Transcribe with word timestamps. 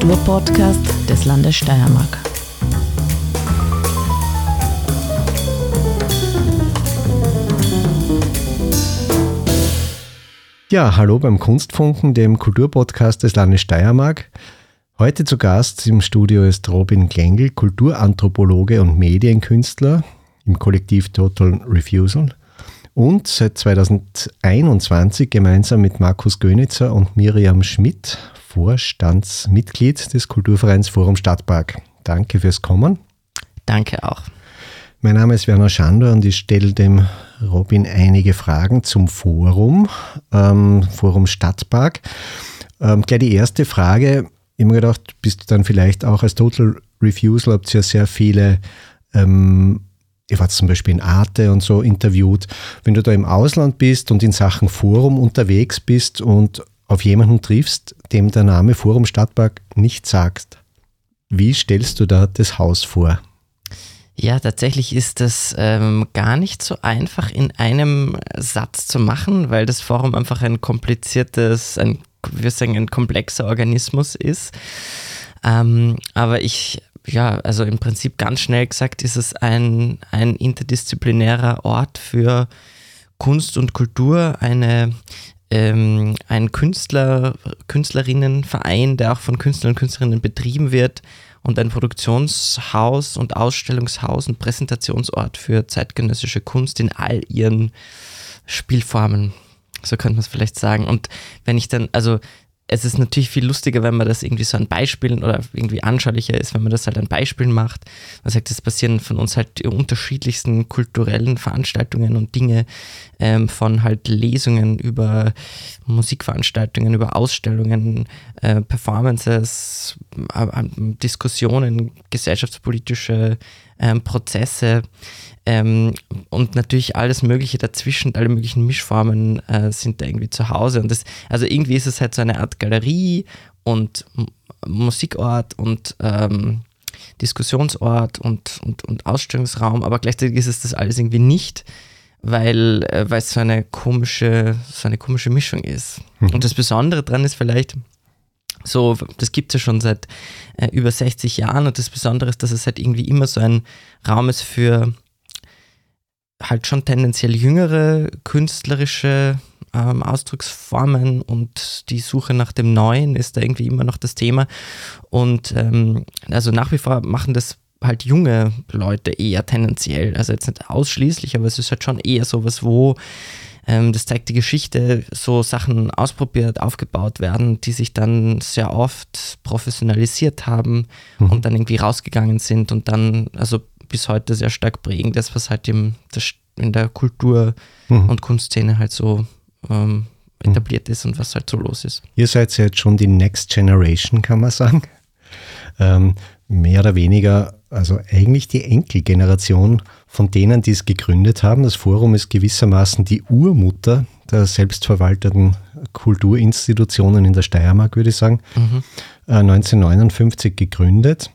Kulturpodcast 0.00 1.10
des 1.10 1.26
Landes 1.26 1.56
Steiermark. 1.56 2.18
Ja, 10.70 10.96
hallo 10.96 11.18
beim 11.18 11.38
Kunstfunken, 11.38 12.14
dem 12.14 12.38
Kulturpodcast 12.38 13.24
des 13.24 13.36
Landes 13.36 13.60
Steiermark. 13.60 14.30
Heute 14.98 15.24
zu 15.24 15.36
Gast 15.36 15.86
im 15.86 16.00
Studio 16.00 16.44
ist 16.44 16.66
Robin 16.70 17.10
Klengel, 17.10 17.50
Kulturanthropologe 17.50 18.80
und 18.80 18.98
Medienkünstler 18.98 20.02
im 20.46 20.58
Kollektiv 20.58 21.10
Total 21.10 21.60
Refusal 21.68 22.34
und 23.00 23.26
seit 23.26 23.56
2021 23.56 25.30
gemeinsam 25.30 25.80
mit 25.80 26.00
Markus 26.00 26.38
Gönitzer 26.38 26.94
und 26.94 27.16
Miriam 27.16 27.62
Schmidt 27.62 28.18
Vorstandsmitglied 28.48 30.12
des 30.12 30.28
Kulturvereins 30.28 30.90
Forum 30.90 31.16
Stadtpark. 31.16 31.80
Danke 32.04 32.40
fürs 32.40 32.60
Kommen. 32.60 32.98
Danke 33.64 34.04
auch. 34.04 34.24
Mein 35.00 35.14
Name 35.14 35.32
ist 35.32 35.48
Werner 35.48 35.70
Schandor 35.70 36.12
und 36.12 36.26
ich 36.26 36.36
stelle 36.36 36.74
dem 36.74 37.06
Robin 37.40 37.86
einige 37.86 38.34
Fragen 38.34 38.82
zum 38.82 39.08
Forum, 39.08 39.88
ähm, 40.30 40.82
Forum 40.82 41.26
Stadtpark. 41.26 42.02
Ähm, 42.82 43.00
gleich 43.00 43.20
die 43.20 43.32
erste 43.32 43.64
Frage 43.64 44.28
immer 44.58 44.74
gedacht, 44.74 45.16
bist 45.22 45.40
du 45.40 45.46
dann 45.46 45.64
vielleicht 45.64 46.04
auch 46.04 46.22
als 46.22 46.34
Total 46.34 46.76
Refusal, 47.00 47.54
habt 47.54 47.72
ihr 47.72 47.78
ja 47.78 47.82
sehr 47.82 48.06
viele, 48.06 48.58
ähm, 49.14 49.86
ich 50.30 50.38
war 50.38 50.48
zum 50.48 50.68
Beispiel 50.68 50.94
in 50.94 51.00
Arte 51.00 51.52
und 51.52 51.62
so 51.62 51.82
interviewt, 51.82 52.46
wenn 52.84 52.94
du 52.94 53.02
da 53.02 53.12
im 53.12 53.24
Ausland 53.24 53.78
bist 53.78 54.10
und 54.10 54.22
in 54.22 54.32
Sachen 54.32 54.68
Forum 54.68 55.18
unterwegs 55.18 55.80
bist 55.80 56.20
und 56.20 56.62
auf 56.86 57.04
jemanden 57.04 57.40
triffst, 57.40 57.94
dem 58.12 58.30
der 58.30 58.44
Name 58.44 58.74
Forum 58.74 59.06
Stadtpark 59.06 59.60
nicht 59.74 60.06
sagt, 60.06 60.58
wie 61.28 61.54
stellst 61.54 62.00
du 62.00 62.06
da 62.06 62.26
das 62.26 62.58
Haus 62.58 62.84
vor? 62.84 63.20
Ja, 64.16 64.38
tatsächlich 64.38 64.94
ist 64.94 65.20
das 65.20 65.54
ähm, 65.56 66.08
gar 66.12 66.36
nicht 66.36 66.62
so 66.62 66.76
einfach 66.82 67.30
in 67.30 67.52
einem 67.52 68.16
Satz 68.36 68.86
zu 68.86 68.98
machen, 68.98 69.50
weil 69.50 69.64
das 69.64 69.80
Forum 69.80 70.14
einfach 70.14 70.42
ein 70.42 70.60
kompliziertes, 70.60 71.78
ein 71.78 72.00
wir 72.30 72.50
sagen, 72.50 72.76
ein 72.76 72.88
komplexer 72.88 73.46
Organismus 73.46 74.14
ist. 74.14 74.52
Ähm, 75.42 75.96
aber 76.14 76.42
ich, 76.42 76.82
ja, 77.06 77.38
also 77.40 77.64
im 77.64 77.78
Prinzip 77.78 78.18
ganz 78.18 78.40
schnell 78.40 78.66
gesagt, 78.66 79.02
ist 79.02 79.16
es 79.16 79.34
ein, 79.34 79.98
ein 80.10 80.36
interdisziplinärer 80.36 81.64
Ort 81.64 81.98
für 81.98 82.48
Kunst 83.18 83.56
und 83.56 83.72
Kultur, 83.72 84.36
eine, 84.40 84.94
ähm, 85.50 86.16
ein 86.28 86.52
Künstler, 86.52 87.34
Künstlerinnenverein, 87.68 88.96
der 88.96 89.12
auch 89.12 89.20
von 89.20 89.38
Künstlern 89.38 89.70
und 89.70 89.78
Künstlerinnen 89.78 90.20
betrieben 90.20 90.72
wird 90.72 91.02
und 91.42 91.58
ein 91.58 91.70
Produktionshaus 91.70 93.16
und 93.16 93.36
Ausstellungshaus 93.36 94.28
und 94.28 94.38
Präsentationsort 94.38 95.36
für 95.36 95.66
zeitgenössische 95.66 96.40
Kunst 96.40 96.80
in 96.80 96.92
all 96.92 97.22
ihren 97.28 97.72
Spielformen. 98.46 99.32
So 99.82 99.96
könnte 99.96 100.16
man 100.16 100.20
es 100.20 100.28
vielleicht 100.28 100.58
sagen. 100.58 100.86
Und 100.86 101.08
wenn 101.44 101.56
ich 101.56 101.68
dann, 101.68 101.88
also 101.92 102.20
es 102.72 102.84
ist 102.84 102.98
natürlich 102.98 103.30
viel 103.30 103.44
lustiger, 103.44 103.82
wenn 103.82 103.96
man 103.96 104.06
das 104.06 104.22
irgendwie 104.22 104.44
so 104.44 104.56
an 104.56 104.68
Beispielen 104.68 105.24
oder 105.24 105.40
irgendwie 105.52 105.82
anschaulicher 105.82 106.40
ist, 106.40 106.54
wenn 106.54 106.62
man 106.62 106.70
das 106.70 106.86
halt 106.86 106.98
an 106.98 107.08
Beispielen 107.08 107.50
macht. 107.50 107.84
Man 108.22 108.30
sagt, 108.30 108.48
es 108.48 108.62
passieren 108.62 109.00
von 109.00 109.18
uns 109.18 109.36
halt 109.36 109.58
die 109.58 109.66
unterschiedlichsten 109.66 110.68
kulturellen 110.68 111.36
Veranstaltungen 111.36 112.16
und 112.16 112.32
Dinge, 112.36 112.66
ähm, 113.18 113.48
von 113.48 113.82
halt 113.82 114.06
Lesungen 114.06 114.78
über 114.78 115.32
Musikveranstaltungen, 115.86 116.94
über 116.94 117.16
Ausstellungen, 117.16 118.08
äh, 118.40 118.60
Performances, 118.60 119.96
äh, 120.32 120.46
Diskussionen, 121.02 121.90
gesellschaftspolitische 122.10 123.36
äh, 123.80 123.98
Prozesse 124.00 124.82
ähm, 125.46 125.94
und 126.28 126.54
natürlich 126.54 126.96
alles 126.96 127.22
Mögliche 127.22 127.58
dazwischen, 127.58 128.14
alle 128.14 128.28
möglichen 128.28 128.66
Mischformen 128.66 129.40
äh, 129.48 129.72
sind 129.72 130.00
da 130.00 130.06
irgendwie 130.06 130.30
zu 130.30 130.48
Hause. 130.48 130.80
Und 130.80 130.90
das, 130.90 131.04
also 131.28 131.46
irgendwie 131.46 131.74
ist 131.74 131.86
es 131.86 132.00
halt 132.00 132.14
so 132.14 132.22
eine 132.22 132.38
Art 132.38 132.60
Galerie 132.60 133.24
und 133.64 134.04
M 134.16 134.26
Musikort 134.66 135.58
und 135.58 135.96
ähm, 136.00 136.60
Diskussionsort 137.22 138.18
und, 138.18 138.60
und, 138.62 138.84
und 138.84 139.06
Ausstellungsraum, 139.06 139.82
aber 139.82 139.98
gleichzeitig 139.98 140.36
ist 140.36 140.48
es 140.48 140.60
das 140.60 140.74
alles 140.74 140.98
irgendwie 140.98 141.18
nicht, 141.18 141.64
weil, 142.20 142.84
äh, 142.90 143.08
weil 143.08 143.18
es 143.18 143.30
so 143.30 143.40
eine 143.40 143.64
komische, 143.64 144.56
so 144.70 144.86
eine 144.86 144.98
komische 144.98 145.30
Mischung 145.30 145.60
ist. 145.60 146.02
Mhm. 146.20 146.34
Und 146.34 146.44
das 146.44 146.52
Besondere 146.52 147.02
daran 147.02 147.24
ist 147.24 147.36
vielleicht, 147.36 147.74
so, 148.64 148.96
das 149.16 149.32
gibt 149.32 149.54
es 149.54 149.60
ja 149.60 149.64
schon 149.64 149.80
seit 149.80 150.06
äh, 150.56 150.68
über 150.72 150.90
60 150.90 151.36
Jahren 151.38 151.66
und 151.66 151.78
das 151.78 151.90
Besondere 151.90 152.30
ist, 152.30 152.42
dass 152.42 152.50
es 152.50 152.66
halt 152.66 152.78
irgendwie 152.78 153.04
immer 153.04 153.26
so 153.26 153.40
ein 153.40 153.62
Raum 154.06 154.28
ist 154.28 154.42
für 154.42 154.92
halt 156.42 156.66
schon 156.66 156.84
tendenziell 156.84 157.34
jüngere 157.36 158.08
künstlerische 158.24 159.38
ähm, 159.74 160.02
Ausdrucksformen 160.02 161.22
und 161.22 161.90
die 161.90 162.00
Suche 162.00 162.34
nach 162.34 162.52
dem 162.52 162.72
Neuen 162.72 163.14
ist 163.14 163.36
da 163.36 163.42
irgendwie 163.42 163.66
immer 163.66 163.84
noch 163.84 163.96
das 163.96 164.14
Thema. 164.14 164.46
Und 165.10 165.54
ähm, 165.56 166.04
also 166.30 166.50
nach 166.50 166.72
wie 166.72 166.78
vor 166.78 167.02
machen 167.04 167.34
das 167.34 167.58
halt 167.82 168.04
junge 168.04 168.52
Leute 168.72 169.12
eher 169.12 169.46
tendenziell. 169.46 170.16
Also 170.16 170.32
jetzt 170.32 170.48
nicht 170.48 170.68
ausschließlich, 170.68 171.36
aber 171.36 171.46
es 171.46 171.58
ist 171.58 171.70
halt 171.70 171.84
schon 171.84 171.98
eher 171.98 172.24
sowas, 172.24 172.62
wo 172.62 172.96
ähm, 173.70 173.92
das 173.92 174.04
zeigt 174.04 174.28
die 174.28 174.34
Geschichte, 174.34 175.04
so 175.12 175.44
Sachen 175.44 175.92
ausprobiert, 175.92 176.60
aufgebaut 176.60 177.20
werden, 177.20 177.60
die 177.60 177.70
sich 177.70 177.94
dann 177.94 178.40
sehr 178.40 178.74
oft 178.74 179.38
professionalisiert 179.44 180.48
haben 180.48 180.88
mhm. 181.20 181.30
und 181.30 181.44
dann 181.44 181.54
irgendwie 181.54 181.76
rausgegangen 181.76 182.40
sind 182.40 182.72
und 182.72 182.88
dann, 182.88 183.28
also 183.36 183.60
bis 183.88 184.08
heute 184.08 184.34
sehr 184.34 184.50
stark 184.50 184.82
prägen, 184.82 185.12
das, 185.12 185.36
was 185.36 185.50
halt 185.50 185.68
im, 185.68 185.94
das, 186.10 186.32
in 186.56 186.72
der 186.72 186.88
Kultur- 186.88 187.54
mhm. 187.88 188.08
und 188.08 188.20
Kunstszene 188.22 188.76
halt 188.76 188.90
so 188.90 189.24
ähm, 189.68 190.06
mhm. 190.44 190.50
etabliert 190.50 190.88
ist 190.88 191.04
und 191.04 191.16
was 191.20 191.36
halt 191.36 191.48
so 191.48 191.56
los 191.56 191.84
ist. 191.84 192.02
Ihr 192.16 192.26
seid 192.26 192.56
ja 192.58 192.64
jetzt 192.64 192.78
schon 192.78 192.96
die 192.96 193.06
Next 193.06 193.50
Generation, 193.50 194.20
kann 194.20 194.40
man 194.40 194.50
sagen. 194.50 194.82
Ähm, 195.78 196.16
mehr 196.48 196.80
oder 196.80 196.96
weniger, 196.96 197.54
also 197.70 197.98
eigentlich 198.10 198.48
die 198.48 198.64
Enkelgeneration 198.64 199.82
von 200.06 200.30
denen, 200.30 200.60
die 200.60 200.72
es 200.72 200.84
gegründet 200.84 201.42
haben. 201.42 201.62
Das 201.62 201.76
Forum 201.76 202.14
ist 202.14 202.28
gewissermaßen 202.28 203.04
die 203.04 203.22
Urmutter 203.22 204.04
der 204.30 204.46
selbstverwalteten 204.46 205.56
Kulturinstitutionen 205.92 207.24
in 207.24 207.32
der 207.32 207.42
Steiermark, 207.42 207.96
würde 207.96 208.10
ich 208.10 208.16
sagen. 208.16 208.40
Mhm. 208.56 208.82
Äh, 209.26 209.34
1959 209.34 210.56
gegründet 210.56 211.30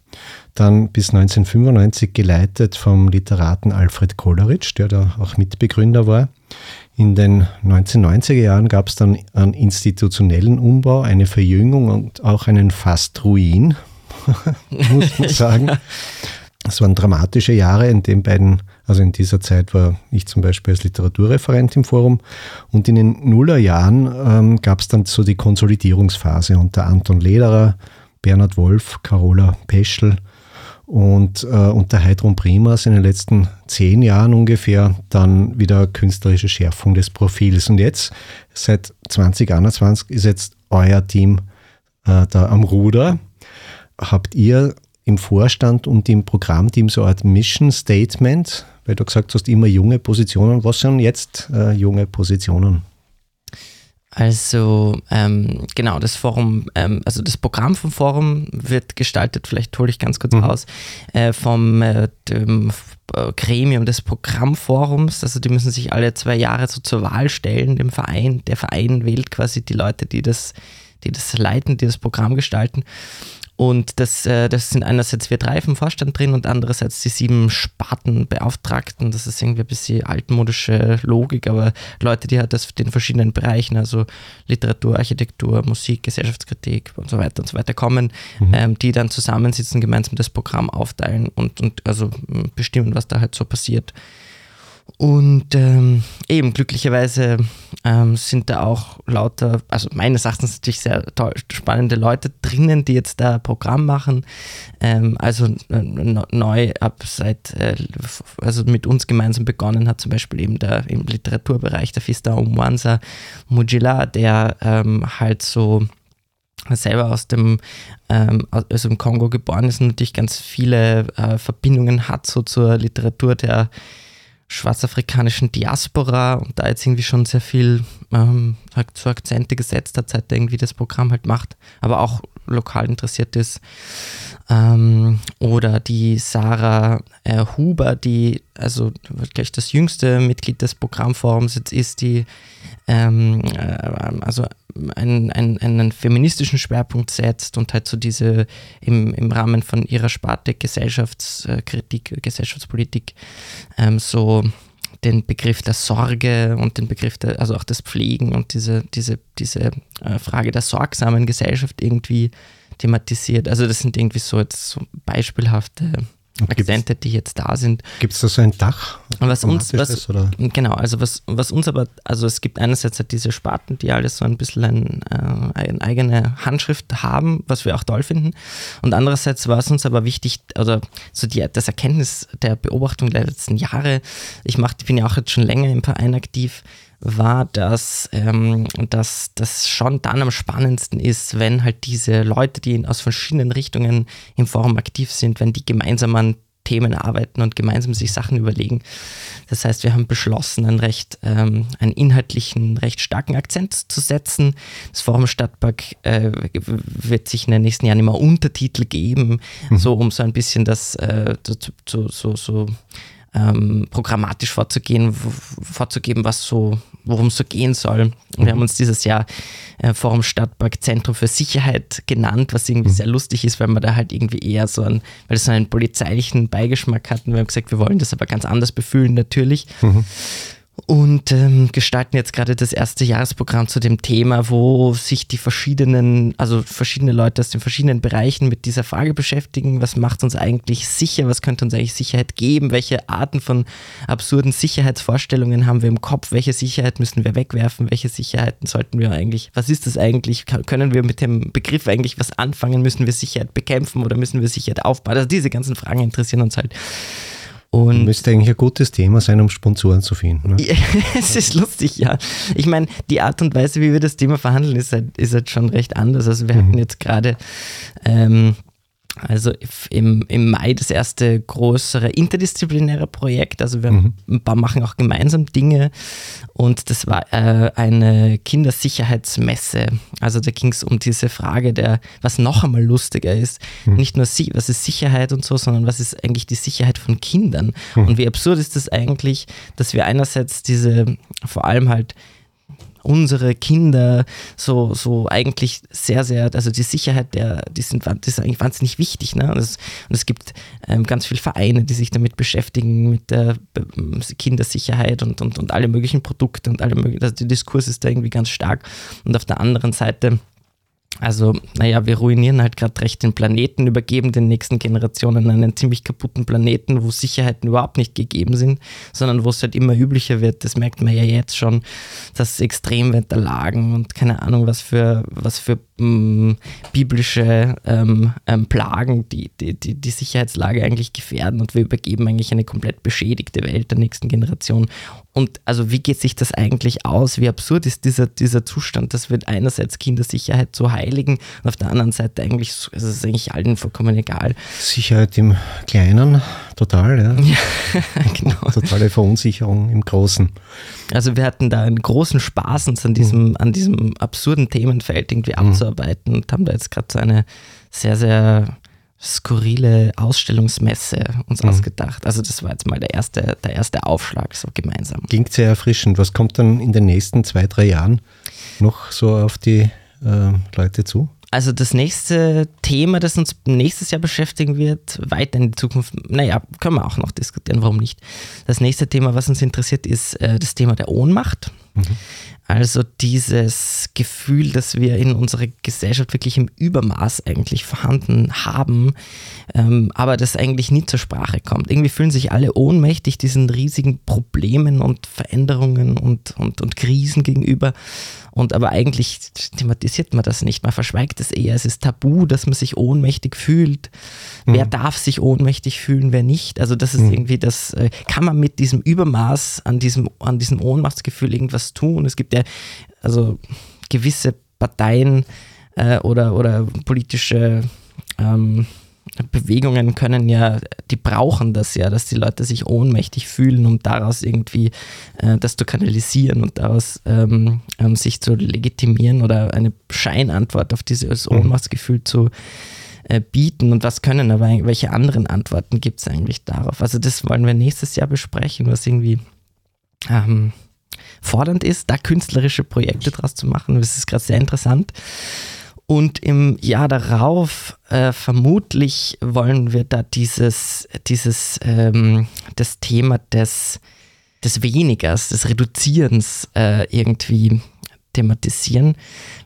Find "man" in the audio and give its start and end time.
15.20-15.30, 223.68-223.82, 321.02-321.14, 400.34-400.44, 400.82-400.94, 402.66-402.74, 408.46-408.58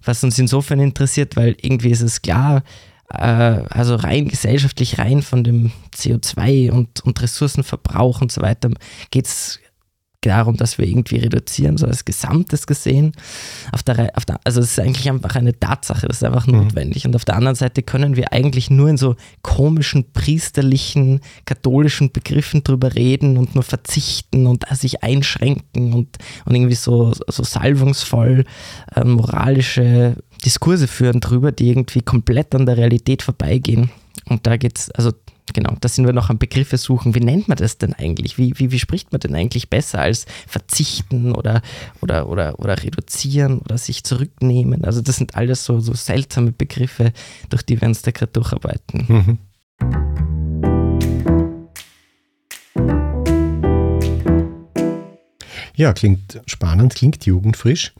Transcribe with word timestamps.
was 0.03 0.24
uns 0.24 0.39
insofern 0.39 0.79
interessiert, 0.79 1.36
weil 1.36 1.58
irgendwie 1.62 1.89
ist 1.89 2.01
es 2.01 2.22
klar, 2.22 2.63
äh, 3.10 3.24
also 3.24 3.96
rein 3.96 4.29
gesellschaftlich, 4.29 4.98
rein 4.98 5.22
von 5.22 5.44
dem 5.44 5.72
CO2 5.94 6.72
und, 6.72 7.01
und 7.01 7.22
Ressourcenverbrauch 7.22 8.22
und 8.22 8.32
so 8.32 8.41
weiter, 8.41 8.70
geht 9.12 9.25
es 9.25 9.60
darum, 10.22 10.58
dass 10.58 10.78
wir 10.78 10.86
irgendwie 10.86 11.18
reduzieren, 11.18 11.78
so 11.78 11.86
als 11.86 12.06
Gesamtes 12.06 12.68
gesehen. 12.68 13.14
Auf 13.72 13.84
der, 13.84 14.12
auf 14.16 14.26
der, 14.26 14.40
also 14.44 14.60
es 14.60 14.72
ist 14.72 14.80
eigentlich 14.80 15.10
einfach 15.10 15.36
eine 15.36 15.58
Tatsache, 15.58 16.08
das 16.08 16.18
ist 16.18 16.24
einfach 16.24 16.48
mhm. 16.48 16.64
notwendig. 16.64 17.06
Und 17.06 17.16
auf 17.16 17.26
der 17.26 17.36
anderen 17.36 17.56
Seite 17.56 17.84
können 17.84 18.16
wir 18.16 18.34
eigentlich 18.34 18.70
nur 18.70 18.90
in 18.90 18.98
so 18.98 19.16
komischen, 19.42 20.12
priesterlichen, 20.12 21.22
katholischen 21.46 22.12
Begriffen 22.12 22.64
drüber 22.64 22.96
reden 22.96 23.38
und 23.38 23.56
nur 23.56 23.64
verzichten 23.64 24.48
und 24.48 24.66
sich 24.72 25.04
einschränken 25.04 25.94
und, 25.94 26.18
und 26.46 26.56
irgendwie 26.56 26.76
so, 26.76 27.14
so 27.28 27.44
salvungsvoll 27.44 28.44
äh, 28.96 29.04
moralische 29.04 30.16
Diskurse 30.46 30.88
führen 30.88 31.20
drüber, 31.20 31.52
die 31.52 31.70
irgendwie 31.70 32.02
komplett 32.02 32.56
an 32.56 32.66
der 32.66 32.78
Realität 32.78 33.22
vorbeigehen. 33.22 33.90
Und 34.26 34.46
da 34.48 34.58
geht 34.58 34.78
es, 34.78 34.92
also 34.92 35.12
genau, 35.53 35.75
da 35.79 35.88
sind 35.89 36.06
wir 36.06 36.13
noch 36.13 36.29
am 36.29 36.38
Begriffe 36.38 36.77
suchen. 36.77 37.15
Wie 37.15 37.20
nennt 37.20 37.48
man 37.48 37.58
das 37.58 37.77
denn 37.77 37.94
eigentlich? 37.94 38.38
Wie, 38.38 38.53
wie, 38.58 38.72
wie 38.72 38.79
spricht 38.79 39.12
man 39.12 39.20
denn 39.20 39.36
eigentlich 39.36 39.70
besser 39.70 40.00
als 40.00 40.25
verzichten 40.48 41.34
oder, 41.34 41.62
oder, 42.01 42.27
oder, 42.27 42.60
oder 42.60 42.82
reduzieren 42.82 43.60
oder 43.60 43.77
sich 43.77 44.03
zurücknehmen? 44.03 44.86
Also 44.86 45.01
das 45.01 45.18
sind 45.18 45.36
alles 45.36 45.65
so, 45.65 45.79
so 45.79 45.94
seltsame 45.94 46.51
Begriffe, 46.51 47.13
durch 47.50 47.63
die 47.63 47.79
wir 47.79 47.88
uns 47.88 48.01
da 48.01 48.12
gerade 48.12 48.32
durcharbeiten. 48.32 49.06
Mhm. 49.08 49.38
Ja, 55.75 55.94
klingt 55.94 56.41
spannend, 56.46 56.94
klingt 56.94 57.25
jugendfrisch. 57.25 57.94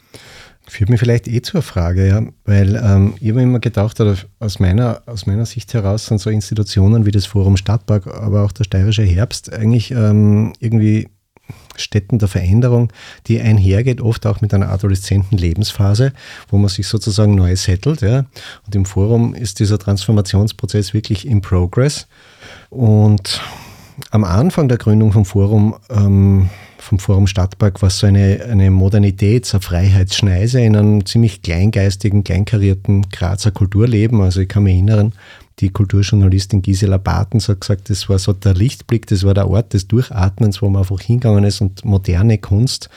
Führt 0.70 0.88
mich 0.88 1.00
vielleicht 1.00 1.26
eh 1.26 1.42
zur 1.42 1.62
Frage, 1.62 2.06
ja, 2.06 2.22
weil 2.44 2.76
ähm, 2.76 3.14
ich 3.20 3.30
habe 3.30 3.42
immer 3.42 3.58
gedacht, 3.58 4.00
oder 4.00 4.16
aus 4.38 4.60
meiner, 4.60 5.02
aus 5.04 5.26
meiner 5.26 5.44
Sicht 5.44 5.74
heraus 5.74 6.06
sind 6.06 6.20
so 6.20 6.30
Institutionen 6.30 7.04
wie 7.06 7.10
das 7.10 7.26
Forum 7.26 7.56
Stadtpark, 7.56 8.06
aber 8.06 8.44
auch 8.44 8.52
der 8.52 8.62
Steirische 8.62 9.02
Herbst 9.02 9.52
eigentlich 9.52 9.90
ähm, 9.90 10.52
irgendwie 10.60 11.08
Städten 11.74 12.20
der 12.20 12.28
Veränderung, 12.28 12.92
die 13.26 13.40
einhergeht, 13.40 14.00
oft 14.00 14.24
auch 14.26 14.42
mit 14.42 14.54
einer 14.54 14.70
adoleszenten 14.70 15.36
Lebensphase, 15.36 16.12
wo 16.50 16.56
man 16.56 16.68
sich 16.68 16.86
sozusagen 16.86 17.34
neu 17.34 17.56
settelt. 17.56 18.00
Ja. 18.00 18.26
Und 18.64 18.76
im 18.76 18.84
Forum 18.84 19.34
ist 19.34 19.58
dieser 19.58 19.78
Transformationsprozess 19.78 20.94
wirklich 20.94 21.26
in 21.26 21.40
Progress. 21.40 22.06
Und 22.68 23.40
am 24.12 24.22
Anfang 24.22 24.68
der 24.68 24.78
Gründung 24.78 25.10
vom 25.10 25.24
Forum 25.24 25.74
ähm, 25.90 26.48
vom 26.80 26.98
Forum 26.98 27.26
Stadtpark 27.26 27.82
war 27.82 27.90
so 27.90 28.06
eine, 28.06 28.44
eine 28.48 28.70
Modernitäts-, 28.70 29.54
eine 29.54 29.62
Freiheitsschneise 29.62 30.60
in 30.60 30.76
einem 30.76 31.06
ziemlich 31.06 31.42
kleingeistigen, 31.42 32.24
kleinkarierten 32.24 33.08
Grazer 33.10 33.50
Kulturleben. 33.50 34.20
Also 34.20 34.40
ich 34.40 34.48
kann 34.48 34.64
mich 34.64 34.74
erinnern, 34.74 35.12
die 35.60 35.70
Kulturjournalistin 35.70 36.62
Gisela 36.62 36.96
Bartens 36.96 37.48
hat 37.48 37.60
gesagt, 37.60 37.90
das 37.90 38.08
war 38.08 38.18
so 38.18 38.32
der 38.32 38.54
Lichtblick, 38.54 39.06
das 39.06 39.24
war 39.24 39.34
der 39.34 39.48
Ort 39.48 39.74
des 39.74 39.88
Durchatmens, 39.88 40.62
wo 40.62 40.70
man 40.70 40.82
einfach 40.82 41.00
hingegangen 41.00 41.44
ist 41.44 41.60
und 41.60 41.84
moderne 41.84 42.38
Kunst 42.38 42.88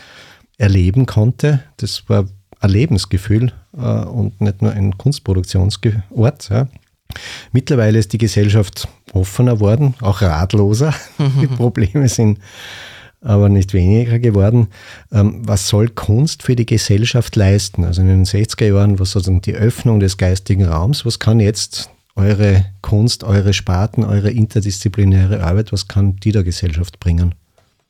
erleben 0.57 1.05
konnte. 1.05 1.63
Das 1.77 2.07
war 2.07 2.25
ein 2.61 2.69
Lebensgefühl 2.69 3.51
äh, 3.77 4.05
und 4.05 4.39
nicht 4.39 4.61
nur 4.61 4.71
ein 4.71 4.97
Kunstproduktionsort. 4.97 6.49
Ja. 6.49 6.67
Mittlerweile 7.51 7.99
ist 7.99 8.13
die 8.13 8.17
Gesellschaft 8.17 8.87
offener 9.11 9.59
worden, 9.59 9.95
auch 10.01 10.21
ratloser. 10.21 10.93
Die 11.41 11.47
Probleme 11.47 12.09
sind 12.09 12.39
aber 13.23 13.49
nicht 13.49 13.73
weniger 13.73 14.19
geworden. 14.19 14.67
Ähm, 15.11 15.41
was 15.47 15.67
soll 15.67 15.89
Kunst 15.89 16.43
für 16.43 16.55
die 16.55 16.65
Gesellschaft 16.65 17.35
leisten? 17.35 17.85
Also 17.85 18.01
in 18.01 18.07
den 18.07 18.25
60er 18.25 18.67
Jahren 18.67 18.99
war 18.99 19.05
sozusagen 19.05 19.41
die 19.41 19.55
Öffnung 19.55 19.99
des 19.99 20.17
geistigen 20.17 20.65
Raums. 20.65 21.05
Was 21.05 21.19
kann 21.19 21.39
jetzt 21.39 21.89
eure 22.15 22.65
Kunst, 22.81 23.23
eure 23.23 23.53
Sparten, 23.53 24.03
eure 24.03 24.29
interdisziplinäre 24.31 25.43
Arbeit, 25.43 25.71
was 25.71 25.87
kann 25.87 26.17
die 26.17 26.31
der 26.31 26.43
Gesellschaft 26.43 26.99
bringen? 26.99 27.33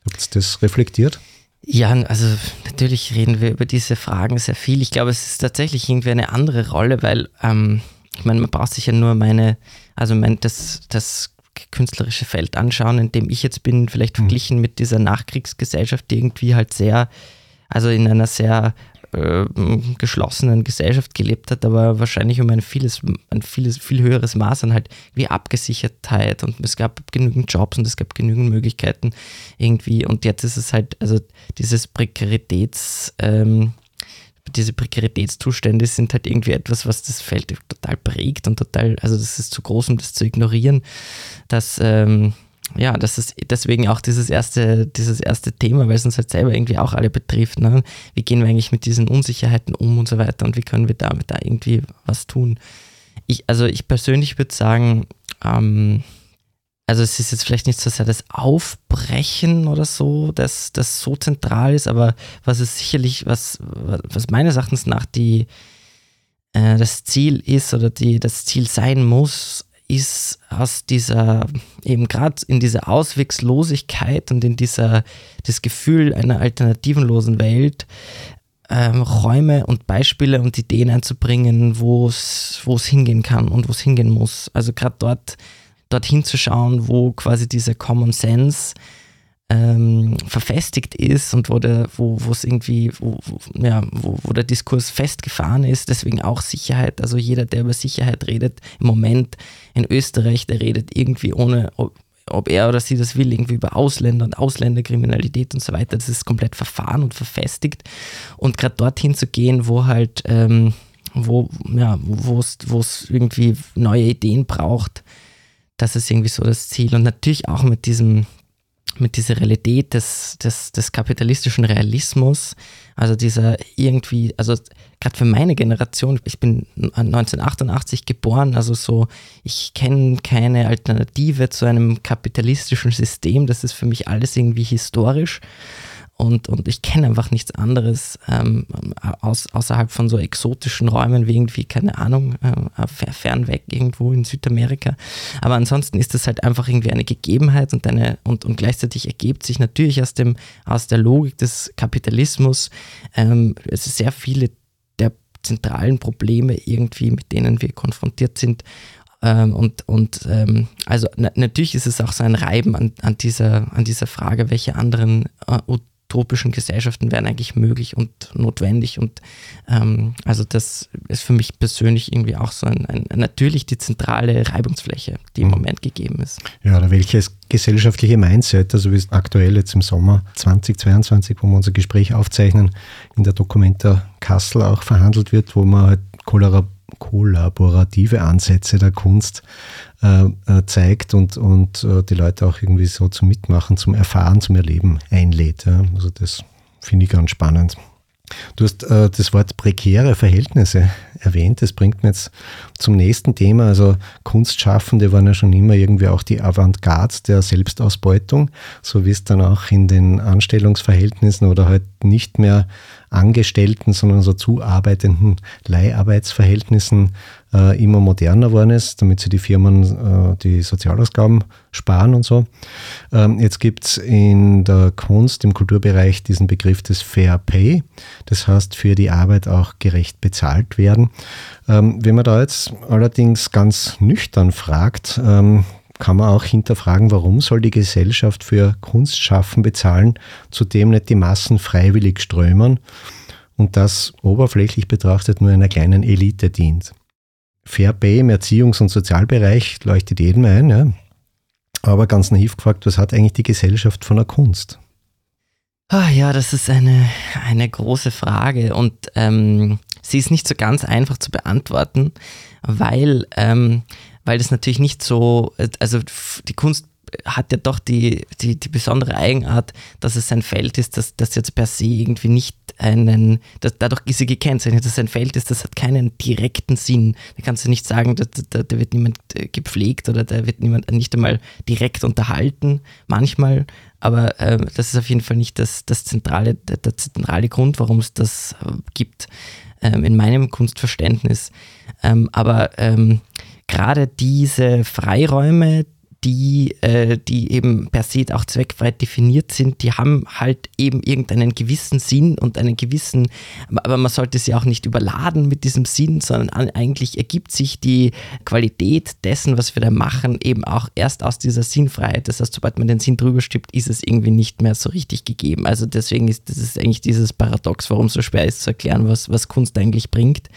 Habt 0.06 0.22
ihr 0.22 0.28
das 0.34 0.62
reflektiert? 0.62 1.20
Ja, 1.66 1.92
also 1.92 2.28
natürlich 2.66 3.16
reden 3.16 3.40
wir 3.40 3.52
über 3.52 3.66
diese 3.66 3.96
Fragen 3.96 4.38
sehr 4.38 4.56
viel. 4.56 4.82
Ich 4.82 4.92
glaube, 4.92 5.12
es 5.12 5.28
ist 5.28 5.38
tatsächlich 5.40 5.88
irgendwie 5.90 6.12
eine 6.12 6.30
andere 6.30 6.70
Rolle, 6.70 7.02
weil 7.02 7.30
ähm, 7.42 7.82
ich 8.18 8.26
meine, 8.26 8.42
man 8.42 8.50
braucht 8.50 8.74
sich 8.74 8.86
ja 8.86 8.94
nur 8.94 9.16
meine, 9.16 9.58
also 9.96 10.14
mein, 10.14 10.40
das, 10.40 10.82
das 10.90 11.33
künstlerische 11.72 12.26
Feld 12.26 12.58
anschauen, 12.58 13.00
in 13.00 13.12
dem 13.12 13.30
ich 13.30 13.44
jetzt 13.44 13.64
bin, 13.64 13.90
vielleicht 13.90 14.18
mhm. 14.18 14.24
verglichen 14.24 14.60
mit 14.60 14.80
dieser 14.80 15.00
Nachkriegsgesellschaft, 15.00 16.10
die 16.10 16.18
irgendwie 16.18 16.56
halt 16.56 16.74
sehr, 16.74 17.10
also 17.70 17.90
in 17.90 18.08
einer 18.08 18.28
sehr 18.28 18.74
äh, 19.14 19.46
geschlossenen 20.00 20.64
Gesellschaft 20.64 21.14
gelebt 21.14 21.52
hat, 21.52 21.64
aber 21.66 22.00
wahrscheinlich 22.00 22.42
um 22.42 22.50
ein 22.50 22.62
vieles, 22.62 23.02
ein 23.30 23.42
vieles, 23.44 23.78
viel 23.78 24.02
höheres 24.02 24.34
Maß 24.36 24.64
an 24.64 24.74
halt 24.74 24.90
wie 25.14 25.28
Abgesichertheit 25.28 26.44
und 26.44 26.60
es 26.62 26.76
gab 26.76 27.12
genügend 27.12 27.52
Jobs 27.52 27.78
und 27.78 27.86
es 27.86 27.96
gab 27.96 28.16
genügend 28.16 28.50
Möglichkeiten 28.50 29.12
irgendwie 29.58 30.06
und 30.06 30.26
jetzt 30.26 30.44
ist 30.44 30.58
es 30.58 30.74
halt, 30.74 30.98
also 31.00 31.20
dieses 31.60 31.86
Prekaritäts, 31.88 33.14
ähm, 33.20 33.74
diese 34.52 34.74
Prekaritätszustände 34.74 35.86
sind 35.86 36.14
halt 36.14 36.28
irgendwie 36.28 36.52
etwas, 36.52 36.86
was 36.86 37.02
das 37.04 37.22
Feld 37.22 37.56
total 37.70 37.98
prägt 37.98 38.48
und 38.48 38.58
total, 38.58 38.96
also 39.02 39.18
das 39.18 39.40
ist 39.40 39.54
zu 39.54 39.62
groß, 39.62 39.90
um 39.90 39.98
das 39.98 40.14
zu 40.14 40.26
ignorieren, 40.26 40.82
dass, 41.48 41.80
ähm, 41.82 42.34
ja, 42.76 42.94
das 42.94 43.18
ist 43.18 43.36
deswegen 43.50 43.88
auch 43.88 44.02
dieses 44.02 44.30
erste, 44.30 44.88
dieses 44.88 45.20
erste 45.20 45.52
Thema, 45.52 45.88
weil 45.88 45.96
es 45.96 46.06
uns 46.06 46.18
halt 46.18 46.30
selber 46.30 46.54
irgendwie 46.54 46.78
auch 46.78 46.94
alle 46.94 47.10
betrifft. 47.10 47.60
Ne? 47.60 47.84
Wie 48.16 48.24
gehen 48.24 48.40
wir 48.40 48.48
eigentlich 48.48 48.72
mit 48.72 48.86
diesen 48.86 49.08
Unsicherheiten 49.08 49.76
um 49.76 49.98
und 49.98 50.08
so 50.08 50.18
weiter 50.18 50.46
und 50.46 50.56
wie 50.58 50.62
können 50.62 50.88
wir 50.88 50.96
damit 50.96 51.32
da 51.32 51.38
irgendwie 51.42 51.82
was 52.06 52.28
tun? 52.28 52.60
Ich, 53.28 53.44
also 53.48 53.66
ich 53.66 53.88
persönlich 53.88 54.38
würde 54.38 54.54
sagen, 54.54 55.08
ähm, 55.44 56.04
also 56.86 57.02
es 57.02 57.20
ist 57.20 57.32
jetzt 57.32 57.46
vielleicht 57.46 57.68
nicht 57.68 57.80
so 57.80 57.90
sehr 57.90 58.06
das 58.06 58.26
Aufbrechen 58.30 59.68
oder 59.68 59.86
so, 59.86 60.32
dass 60.32 60.74
das 60.74 61.00
so 61.02 61.16
zentral 61.16 61.74
ist, 61.74 61.88
aber 61.88 62.16
was 62.44 62.60
es 62.60 62.78
sicherlich, 62.78 63.26
was, 63.26 63.60
was 63.62 64.30
meines 64.30 64.58
Erachtens 64.58 64.86
nach 64.86 65.06
die, 65.06 65.48
äh, 66.52 66.78
das 66.78 67.04
Ziel 67.04 67.40
ist 67.40 67.74
oder 67.74 67.90
die, 67.90 68.20
das 68.20 68.46
Ziel 68.46 68.68
sein 68.68 69.06
muss, 69.06 69.66
ist 69.88 70.40
aus 70.50 70.86
dieser, 70.86 71.46
eben 71.84 72.08
gerade 72.08 72.42
in 72.48 72.60
dieser 72.60 72.88
Auswegslosigkeit 72.88 74.32
und 74.32 74.44
in 74.44 74.56
dieser, 74.56 75.04
das 75.44 75.62
Gefühl 75.62 76.14
einer 76.14 76.40
alternativenlosen 76.40 77.40
Welt, 77.40 77.86
ähm, 78.70 79.02
Räume 79.02 79.66
und 79.66 79.88
Beispiele 79.88 80.42
und 80.42 80.58
Ideen 80.58 80.90
einzubringen, 80.90 81.80
wo 81.80 82.08
es 82.08 82.86
hingehen 82.86 83.24
kann 83.24 83.48
und 83.48 83.68
wo 83.68 83.72
es 83.72 83.82
hingehen 83.82 84.10
muss. 84.10 84.50
Also 84.54 84.74
gerade 84.74 84.96
dort, 85.00 85.38
dorthin 85.94 86.24
zu 86.24 86.38
schauen, 86.38 86.88
wo 86.88 87.12
quasi 87.12 87.48
dieser 87.48 87.76
Common 87.76 88.12
Sense 88.12 88.74
ähm, 89.50 90.18
verfestigt 90.26 90.96
ist 90.96 91.34
und 91.34 91.50
wo 91.50 91.60
der, 91.60 91.88
wo 91.96 92.18
es 92.32 92.44
irgendwie, 92.44 92.92
wo, 93.00 93.20
wo, 93.26 93.40
ja, 93.56 93.84
wo, 93.92 94.18
wo 94.24 94.34
der 94.34 94.44
Diskurs 94.44 94.90
festgefahren 94.90 95.64
ist, 95.64 95.90
deswegen 95.90 96.22
auch 96.22 96.42
Sicherheit. 96.42 97.02
Also 97.02 97.18
jeder, 97.18 97.46
der 97.46 97.62
über 97.62 97.74
Sicherheit 97.74 98.28
redet, 98.28 98.60
im 98.80 98.88
Moment 98.88 99.38
in 99.74 99.86
Österreich, 99.86 100.48
der 100.48 100.62
redet 100.62 100.96
irgendwie 100.98 101.34
ohne, 101.34 101.72
ob 101.76 102.50
er 102.50 102.70
oder 102.70 102.80
sie 102.80 102.98
das 102.98 103.16
will, 103.16 103.32
irgendwie 103.32 103.56
über 103.56 103.76
Ausländer 103.76 104.26
und 104.26 104.38
Ausländerkriminalität 104.38 105.54
und 105.54 105.62
so 105.62 105.74
weiter. 105.74 105.98
Das 105.98 106.10
ist 106.10 106.26
komplett 106.26 106.56
verfahren 106.56 107.04
und 107.04 107.14
verfestigt. 107.14 107.84
Und 108.38 108.58
gerade 108.58 108.76
dorthin 108.76 109.14
zu 109.14 109.28
gehen, 109.28 109.68
wo 109.68 109.86
halt, 109.86 110.24
ähm, 110.26 110.74
wo, 111.14 111.50
ja, 111.76 112.00
wo 112.02 112.40
es 112.40 113.08
irgendwie 113.10 113.56
neue 113.76 114.04
Ideen 114.04 114.46
braucht, 114.46 115.04
das 115.78 115.96
ist 115.96 116.10
irgendwie 116.10 116.30
so 116.30 116.44
das 116.44 116.70
Ziel. 116.70 116.96
Und 116.96 117.04
natürlich 117.04 117.48
auch 117.48 117.64
mit 117.64 117.86
diesem, 117.86 118.26
mit 119.00 119.18
dieser 119.18 119.38
Realität 119.38 119.94
des, 119.94 120.38
des, 120.38 120.72
des 120.72 120.92
kapitalistischen 120.92 121.66
Realismus, 121.66 122.56
also 122.96 123.16
dieser 123.16 123.58
irgendwie, 123.76 124.34
also 124.38 124.56
gerade 125.00 125.18
für 125.18 125.26
meine 125.26 125.56
Generation, 125.56 126.20
ich 126.26 126.40
bin 126.40 126.68
1988 126.78 128.06
geboren, 128.06 128.56
also 128.56 128.74
so, 128.74 129.08
ich 129.44 129.74
kenne 129.74 130.18
keine 130.24 130.68
Alternative 130.68 131.50
zu 131.50 131.66
einem 131.66 132.04
kapitalistischen 132.04 132.92
System, 132.92 133.48
das 133.48 133.64
ist 133.64 133.74
für 133.74 133.88
mich 133.88 134.08
alles 134.08 134.38
irgendwie 134.38 134.64
historisch 134.64 135.42
und, 136.24 136.50
und 136.50 136.68
ich 136.68 136.82
kenne 136.82 137.08
einfach 137.08 137.32
nichts 137.32 137.52
anderes 137.52 138.18
ähm, 138.28 138.66
aus, 139.22 139.48
außerhalb 139.52 139.92
von 139.92 140.10
so 140.10 140.18
exotischen 140.18 140.88
Räumen 140.88 141.28
wie 141.28 141.36
irgendwie, 141.36 141.66
keine 141.66 141.98
Ahnung, 141.98 142.36
äh, 142.42 142.88
fernweg 142.88 143.64
irgendwo 143.72 144.14
in 144.14 144.24
Südamerika. 144.24 144.96
Aber 145.42 145.56
ansonsten 145.56 146.00
ist 146.00 146.14
das 146.14 146.28
halt 146.28 146.44
einfach 146.44 146.68
irgendwie 146.68 146.92
eine 146.92 147.04
Gegebenheit 147.04 147.74
und, 147.74 147.86
eine, 147.88 148.18
und, 148.24 148.46
und 148.46 148.56
gleichzeitig 148.56 149.08
ergibt 149.08 149.46
sich 149.46 149.60
natürlich 149.60 150.02
aus, 150.02 150.14
dem, 150.14 150.36
aus 150.66 150.88
der 150.88 150.98
Logik 150.98 151.38
des 151.38 151.74
Kapitalismus 151.76 152.70
ähm, 153.16 153.56
sehr 153.72 154.12
viele 154.12 154.52
der 155.00 155.12
zentralen 155.44 156.00
Probleme 156.00 156.56
irgendwie, 156.66 157.12
mit 157.12 157.32
denen 157.32 157.62
wir 157.62 157.72
konfrontiert 157.72 158.38
sind, 158.38 158.64
ähm, 159.24 159.56
und, 159.56 159.88
und 159.88 160.28
ähm, 160.30 160.68
also 160.86 161.08
na, 161.16 161.32
natürlich 161.36 161.76
ist 161.76 161.88
es 161.88 162.02
auch 162.02 162.12
so 162.12 162.26
ein 162.26 162.36
Reiben 162.36 162.76
an, 162.76 162.92
an, 163.02 163.18
dieser, 163.18 163.74
an 163.74 163.86
dieser 163.86 164.06
Frage, 164.06 164.50
welche 164.50 164.76
anderen 164.76 165.30
äh, 165.48 165.60
utopischen 166.14 166.52
Gesellschaften 166.52 167.12
wären 167.12 167.26
eigentlich 167.26 167.56
möglich 167.56 167.98
und 167.98 168.12
notwendig. 168.36 169.00
Und 169.00 169.22
ähm, 169.68 170.14
also 170.26 170.44
das 170.44 170.90
ist 171.08 171.24
für 171.24 171.34
mich 171.34 171.58
persönlich 171.58 172.14
irgendwie 172.14 172.36
auch 172.36 172.52
so 172.52 172.68
ein, 172.68 172.86
ein 172.86 173.06
natürlich 173.16 173.66
die 173.66 173.78
zentrale 173.78 174.48
Reibungsfläche, 174.48 175.16
die 175.36 175.42
im 175.42 175.48
mhm. 175.48 175.54
Moment 175.56 175.82
gegeben 175.82 176.22
ist. 176.22 176.40
Ja, 176.64 176.78
oder 176.78 176.92
welches 176.92 177.36
gesellschaftliche 177.50 178.18
Mindset, 178.18 178.74
also 178.74 178.92
wie 178.92 178.98
es 178.98 179.12
aktuell 179.12 179.56
jetzt 179.56 179.74
im 179.74 179.82
Sommer 179.82 180.24
2022, 180.36 181.38
wo 181.42 181.48
wir 181.48 181.56
unser 181.56 181.72
Gespräch 181.72 182.14
aufzeichnen, 182.14 182.72
in 183.18 183.24
der 183.24 183.34
Dokumenta 183.34 184.08
Kassel 184.20 184.62
auch 184.62 184.84
verhandelt 184.84 185.32
wird, 185.32 185.56
wo 185.56 185.66
man 185.66 185.88
halt 185.88 186.00
kollaborative 187.00 188.22
Ansätze 188.22 188.78
der 188.78 188.92
Kunst 188.92 189.44
äh, 190.02 190.26
äh, 190.48 190.66
zeigt 190.66 191.14
und, 191.14 191.38
und 191.38 191.84
äh, 191.84 192.04
die 192.04 192.16
Leute 192.16 192.46
auch 192.46 192.62
irgendwie 192.62 192.86
so 192.86 193.08
zum 193.08 193.30
Mitmachen, 193.30 193.78
zum 193.78 193.94
Erfahren, 193.94 194.42
zum 194.42 194.56
Erleben 194.56 195.00
einlädt. 195.10 195.66
Also 195.96 196.10
das 196.10 196.44
finde 196.82 197.06
ich 197.06 197.10
ganz 197.10 197.32
spannend. 197.32 197.78
Du 198.56 198.64
hast 198.64 198.84
das 198.90 199.34
Wort 199.34 199.58
prekäre 199.58 200.16
Verhältnisse 200.16 200.90
erwähnt. 201.20 201.62
Das 201.62 201.74
bringt 201.74 202.02
mir 202.02 202.10
jetzt 202.10 202.32
zum 202.80 202.96
nächsten 202.96 203.36
Thema. 203.36 203.68
Also 203.68 203.98
Kunstschaffende 204.24 205.12
waren 205.12 205.28
ja 205.28 205.34
schon 205.34 205.54
immer 205.54 205.76
irgendwie 205.76 206.08
auch 206.08 206.24
die 206.24 206.42
Avantgarde 206.42 207.16
der 207.28 207.42
Selbstausbeutung, 207.42 208.50
so 208.82 209.06
wie 209.06 209.12
es 209.12 209.24
dann 209.24 209.42
auch 209.42 209.70
in 209.70 209.88
den 209.88 210.20
Anstellungsverhältnissen 210.20 211.48
oder 211.48 211.68
halt 211.68 211.84
nicht 212.04 212.40
mehr 212.40 212.68
Angestellten, 213.14 213.94
sondern 213.94 214.22
so 214.22 214.34
zuarbeitenden 214.34 215.38
Leiharbeitsverhältnissen 215.68 217.12
äh, 217.54 217.82
immer 217.82 218.00
moderner 218.00 218.48
geworden 218.48 218.72
ist, 218.72 219.02
damit 219.02 219.20
sie 219.20 219.30
die 219.30 219.38
Firmen 219.38 219.84
äh, 219.84 220.36
die 220.38 220.62
Sozialausgaben 220.62 221.44
sparen 221.72 222.16
und 222.16 222.24
so. 222.24 222.46
Ähm, 223.12 223.40
jetzt 223.40 223.60
gibt 223.60 223.86
es 223.86 223.98
in 223.98 224.64
der 224.64 224.92
Kunst, 224.96 225.44
im 225.44 225.54
Kulturbereich 225.54 226.24
diesen 226.24 226.48
Begriff 226.48 226.82
des 226.82 227.02
Fair 227.02 227.38
Pay. 227.38 227.84
Das 228.26 228.48
heißt, 228.48 228.76
für 228.76 228.96
die 228.96 229.10
Arbeit 229.10 229.48
auch 229.48 229.76
gerecht 229.80 230.20
bezahlt 230.22 230.78
werden. 230.78 231.10
Ähm, 231.68 232.00
wenn 232.04 232.16
man 232.16 232.24
da 232.24 232.42
jetzt 232.42 232.74
allerdings 232.90 233.52
ganz 233.52 233.98
nüchtern 234.00 234.52
fragt, 234.52 235.22
ähm, 235.24 235.66
kann 236.04 236.18
man 236.18 236.28
auch 236.28 236.44
hinterfragen, 236.44 237.12
warum 237.12 237.40
soll 237.40 237.62
die 237.62 237.72
Gesellschaft 237.72 238.44
für 238.44 238.76
Kunstschaffen 238.82 239.64
bezahlen, 239.64 240.20
zu 240.52 240.66
dem 240.66 240.90
nicht 240.90 241.08
die 241.08 241.16
Massen 241.16 241.60
freiwillig 241.60 242.20
strömen 242.20 242.82
und 243.56 243.78
das 243.78 244.12
oberflächlich 244.22 244.90
betrachtet 244.90 245.40
nur 245.40 245.52
einer 245.52 245.70
kleinen 245.70 246.04
Elite 246.04 246.50
dient. 246.50 246.92
Fair 247.64 247.94
Pay 247.94 248.20
im 248.20 248.30
Erziehungs- 248.30 248.82
und 248.82 248.90
Sozialbereich 248.90 249.82
leuchtet 249.86 250.20
jedem 250.20 250.44
ein, 250.44 250.70
ja. 250.70 250.88
aber 251.84 252.06
ganz 252.06 252.32
naiv 252.32 252.58
gefragt, 252.58 252.86
was 252.86 252.98
hat 252.98 253.14
eigentlich 253.14 253.32
die 253.32 253.44
Gesellschaft 253.44 254.04
von 254.04 254.18
der 254.18 254.26
Kunst? 254.26 254.80
Ah, 255.88 256.10
ja, 256.10 256.34
das 256.34 256.52
ist 256.52 256.70
eine, 256.70 257.10
eine 257.48 257.70
große 257.70 258.12
Frage 258.12 258.76
und 258.76 258.94
ähm, 259.16 259.80
sie 260.02 260.18
ist 260.18 260.32
nicht 260.32 260.50
so 260.50 260.56
ganz 260.56 260.84
einfach 260.84 261.18
zu 261.18 261.32
beantworten, 261.32 262.12
weil, 262.62 263.26
ähm, 263.38 263.84
weil 264.26 264.38
das 264.38 264.52
natürlich 264.52 264.80
nicht 264.80 265.04
so, 265.04 265.54
also 265.80 266.00
die 266.48 266.54
Kunst 266.54 266.88
hat 267.26 267.52
ja 267.52 267.58
doch 267.58 267.80
die, 267.80 268.26
die, 268.42 268.60
die 268.60 268.70
besondere 268.70 269.16
Eigenart, 269.16 269.74
dass 270.00 270.16
es 270.16 270.32
ein 270.32 270.42
Feld 270.42 270.78
ist, 270.78 270.98
das, 270.98 271.16
das 271.16 271.36
jetzt 271.36 271.56
per 271.56 271.66
se 271.66 271.86
irgendwie 271.86 272.30
nicht 272.30 272.58
einen, 272.78 273.40
das, 273.60 273.78
dadurch 273.78 274.02
ist 274.06 274.18
sie 274.18 274.26
gekennzeichnet, 274.26 274.84
dass 274.84 274.94
es 274.94 275.00
ein 275.00 275.08
Feld 275.08 275.36
ist, 275.36 275.52
das 275.52 275.64
hat 275.64 275.76
keinen 275.76 276.18
direkten 276.18 276.76
Sinn. 276.76 277.16
Da 277.38 277.44
kannst 277.44 277.66
du 277.66 277.70
nicht 277.70 277.86
sagen, 277.86 278.16
da, 278.16 278.26
da, 278.50 278.64
da 278.64 278.80
wird 278.80 278.94
niemand 278.94 279.20
äh, 279.36 279.48
gepflegt 279.48 280.10
oder 280.10 280.24
da 280.24 280.46
wird 280.48 280.62
niemand 280.62 280.92
nicht 280.92 281.14
einmal 281.14 281.40
direkt 281.70 282.04
unterhalten, 282.04 282.82
manchmal, 283.08 283.68
aber 284.00 284.40
äh, 284.40 284.58
das 284.76 284.94
ist 284.94 284.98
auf 284.98 285.10
jeden 285.10 285.22
Fall 285.22 285.38
nicht 285.38 285.60
das, 285.60 285.86
das 285.86 286.04
zentrale, 286.04 286.56
der, 286.56 286.78
der 286.78 286.98
zentrale 286.98 287.48
Grund, 287.48 287.80
warum 287.80 288.00
es 288.00 288.14
das 288.14 288.56
äh, 288.66 288.72
gibt, 288.94 289.28
ähm, 289.82 290.04
in 290.04 290.16
meinem 290.16 290.50
Kunstverständnis. 290.50 291.52
Ähm, 292.02 292.30
aber 292.32 292.78
ähm, 292.80 293.22
gerade 293.74 294.08
diese 294.08 294.84
Freiräume, 294.84 295.86
die, 296.24 296.76
äh, 296.82 297.18
die 297.18 297.52
eben 297.52 297.90
per 297.92 298.04
se 298.04 298.24
auch 298.32 298.46
zweckfrei 298.46 298.92
definiert 298.92 299.52
sind, 299.52 299.82
die 299.82 299.92
haben 299.92 300.24
halt 300.28 300.70
eben 300.78 301.02
irgendeinen 301.02 301.54
gewissen 301.54 302.00
Sinn 302.00 302.38
und 302.38 302.58
einen 302.58 302.78
gewissen, 302.78 303.28
aber 303.76 303.98
man 303.98 304.12
sollte 304.12 304.40
sie 304.40 304.54
auch 304.54 304.64
nicht 304.64 304.86
überladen 304.86 305.48
mit 305.48 305.64
diesem 305.64 305.86
Sinn, 305.86 306.22
sondern 306.22 306.70
eigentlich 306.70 307.18
ergibt 307.18 307.52
sich 307.52 307.80
die 307.80 308.12
Qualität 308.46 309.24
dessen, 309.24 309.58
was 309.58 309.76
wir 309.76 309.82
da 309.82 309.90
machen, 309.90 310.38
eben 310.42 310.64
auch 310.64 310.88
erst 310.96 311.24
aus 311.24 311.40
dieser 311.40 311.64
Sinnfreiheit. 311.64 312.28
Das 312.28 312.40
heißt, 312.40 312.54
sobald 312.54 312.78
man 312.78 312.88
den 312.88 313.00
Sinn 313.00 313.18
drüber 313.18 313.42
stippt, 313.42 313.74
ist 313.74 313.90
es 313.90 314.02
irgendwie 314.04 314.32
nicht 314.32 314.62
mehr 314.62 314.76
so 314.76 314.92
richtig 314.92 315.26
gegeben. 315.26 315.66
Also 315.66 315.86
deswegen 315.86 316.28
ist 316.28 316.48
das 316.48 316.58
ist 316.58 316.80
eigentlich 316.80 317.02
dieses 317.02 317.34
Paradox, 317.34 317.90
warum 317.90 318.06
es 318.06 318.14
so 318.14 318.22
schwer 318.22 318.46
ist 318.46 318.62
zu 318.62 318.70
erklären, 318.70 319.08
was, 319.08 319.30
was 319.30 319.48
Kunst 319.48 319.78
eigentlich 319.78 320.12
bringt. 320.12 320.50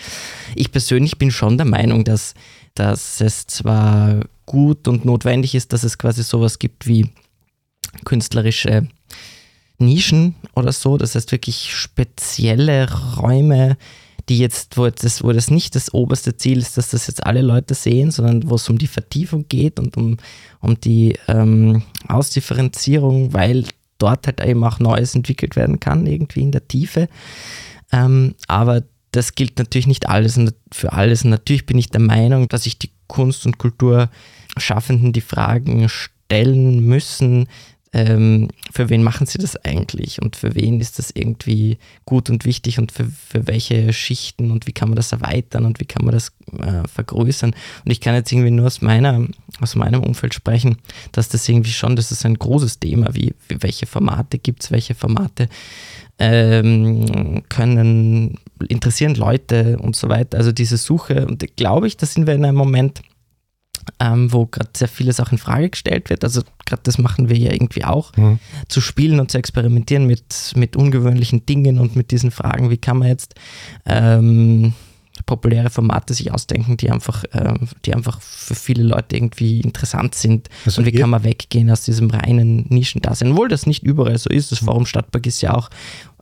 Ich 0.54 0.70
persönlich 0.70 1.18
bin 1.18 1.30
schon 1.30 1.56
der 1.56 1.66
Meinung, 1.66 2.04
dass 2.04 2.34
dass 2.78 3.20
es 3.20 3.46
zwar 3.46 4.20
gut 4.46 4.86
und 4.88 5.04
notwendig 5.04 5.54
ist, 5.54 5.72
dass 5.72 5.82
es 5.82 5.98
quasi 5.98 6.22
sowas 6.22 6.58
gibt 6.58 6.86
wie 6.86 7.10
künstlerische 8.04 8.88
Nischen 9.78 10.34
oder 10.54 10.72
so, 10.72 10.96
das 10.96 11.14
heißt 11.14 11.32
wirklich 11.32 11.74
spezielle 11.74 12.88
Räume, 13.16 13.76
die 14.28 14.38
jetzt, 14.38 14.76
wo 14.76 14.88
das, 14.88 15.22
wo 15.22 15.32
das 15.32 15.50
nicht 15.50 15.74
das 15.74 15.94
oberste 15.94 16.36
Ziel 16.36 16.58
ist, 16.58 16.76
dass 16.76 16.90
das 16.90 17.06
jetzt 17.06 17.24
alle 17.24 17.42
Leute 17.42 17.74
sehen, 17.74 18.10
sondern 18.10 18.48
wo 18.48 18.56
es 18.56 18.68
um 18.68 18.78
die 18.78 18.86
Vertiefung 18.86 19.46
geht 19.48 19.78
und 19.78 19.96
um, 19.96 20.16
um 20.60 20.80
die 20.80 21.16
ähm, 21.28 21.82
Ausdifferenzierung, 22.08 23.32
weil 23.32 23.64
dort 23.98 24.26
halt 24.26 24.40
eben 24.40 24.64
auch 24.64 24.80
Neues 24.80 25.14
entwickelt 25.14 25.56
werden 25.56 25.78
kann, 25.78 26.06
irgendwie 26.06 26.42
in 26.42 26.50
der 26.50 26.66
Tiefe. 26.66 27.08
Ähm, 27.92 28.34
aber 28.48 28.82
das 29.16 29.34
gilt 29.34 29.58
natürlich 29.58 29.86
nicht 29.86 30.08
alles 30.08 30.38
für 30.72 30.92
alles. 30.92 31.24
Natürlich 31.24 31.66
bin 31.66 31.78
ich 31.78 31.90
der 31.90 32.00
Meinung, 32.00 32.48
dass 32.48 32.64
sich 32.64 32.78
die 32.78 32.90
Kunst- 33.06 33.46
und 33.46 33.58
Kulturschaffenden 33.58 35.12
die 35.12 35.20
Fragen 35.20 35.88
stellen 35.88 36.84
müssen, 36.84 37.46
ähm, 37.96 38.48
für 38.72 38.90
wen 38.90 39.02
machen 39.02 39.26
sie 39.26 39.38
das 39.38 39.56
eigentlich 39.64 40.20
und 40.20 40.36
für 40.36 40.54
wen 40.54 40.80
ist 40.80 40.98
das 40.98 41.10
irgendwie 41.14 41.78
gut 42.04 42.28
und 42.28 42.44
wichtig 42.44 42.78
und 42.78 42.92
für, 42.92 43.04
für 43.04 43.46
welche 43.46 43.90
Schichten 43.94 44.50
und 44.50 44.66
wie 44.66 44.72
kann 44.72 44.90
man 44.90 44.96
das 44.96 45.12
erweitern 45.12 45.64
und 45.64 45.80
wie 45.80 45.86
kann 45.86 46.04
man 46.04 46.12
das 46.12 46.32
äh, 46.58 46.86
vergrößern. 46.86 47.54
Und 47.84 47.90
ich 47.90 48.02
kann 48.02 48.14
jetzt 48.14 48.30
irgendwie 48.30 48.50
nur 48.50 48.66
aus, 48.66 48.82
meiner, 48.82 49.26
aus 49.60 49.76
meinem 49.76 50.02
Umfeld 50.02 50.34
sprechen, 50.34 50.76
dass 51.12 51.30
das 51.30 51.48
irgendwie 51.48 51.70
schon, 51.70 51.96
das 51.96 52.12
ist 52.12 52.26
ein 52.26 52.38
großes 52.38 52.80
Thema, 52.80 53.14
wie, 53.14 53.34
wie 53.48 53.62
welche 53.62 53.86
Formate 53.86 54.38
gibt 54.38 54.64
es, 54.64 54.70
welche 54.70 54.94
Formate 54.94 55.48
ähm, 56.18 57.44
können, 57.48 58.38
interessieren 58.68 59.14
Leute 59.14 59.78
und 59.78 59.96
so 59.96 60.08
weiter. 60.08 60.38
Also 60.38 60.52
diese 60.52 60.76
Suche, 60.76 61.26
und 61.26 61.56
glaube 61.56 61.86
ich, 61.86 61.96
da 61.96 62.06
sind 62.06 62.26
wir 62.26 62.34
in 62.34 62.44
einem 62.44 62.56
Moment, 62.56 63.02
ähm, 64.00 64.32
wo 64.32 64.46
gerade 64.46 64.70
sehr 64.76 64.88
vieles 64.88 65.20
auch 65.20 65.32
in 65.32 65.38
Frage 65.38 65.70
gestellt 65.70 66.10
wird. 66.10 66.24
Also 66.24 66.42
gerade 66.64 66.82
das 66.82 66.98
machen 66.98 67.28
wir 67.28 67.36
ja 67.36 67.52
irgendwie 67.52 67.84
auch, 67.84 68.16
mhm. 68.16 68.38
zu 68.68 68.80
spielen 68.80 69.20
und 69.20 69.30
zu 69.30 69.38
experimentieren 69.38 70.06
mit, 70.06 70.52
mit 70.56 70.76
ungewöhnlichen 70.76 71.46
Dingen 71.46 71.78
und 71.78 71.96
mit 71.96 72.10
diesen 72.10 72.30
Fragen, 72.30 72.70
wie 72.70 72.78
kann 72.78 72.98
man 72.98 73.08
jetzt 73.08 73.34
ähm, 73.84 74.74
populäre 75.24 75.70
Formate 75.70 76.14
sich 76.14 76.32
ausdenken, 76.32 76.76
die 76.76 76.90
einfach, 76.90 77.24
äh, 77.32 77.54
die 77.84 77.94
einfach 77.94 78.20
für 78.20 78.54
viele 78.54 78.82
Leute 78.82 79.16
irgendwie 79.16 79.60
interessant 79.60 80.14
sind. 80.14 80.48
Also 80.66 80.80
und 80.80 80.86
wie 80.86 80.92
kann 80.92 81.10
man 81.10 81.24
weggehen 81.24 81.70
aus 81.70 81.84
diesem 81.84 82.10
reinen 82.10 82.66
Nischendasein? 82.68 83.32
Obwohl 83.32 83.48
das 83.48 83.66
nicht 83.66 83.82
überall 83.82 84.18
so 84.18 84.28
ist. 84.28 84.52
Das 84.52 84.60
mhm. 84.60 84.66
Forum 84.66 84.86
Stadtpark 84.86 85.26
ist 85.26 85.40
ja 85.40 85.54
auch 85.54 85.70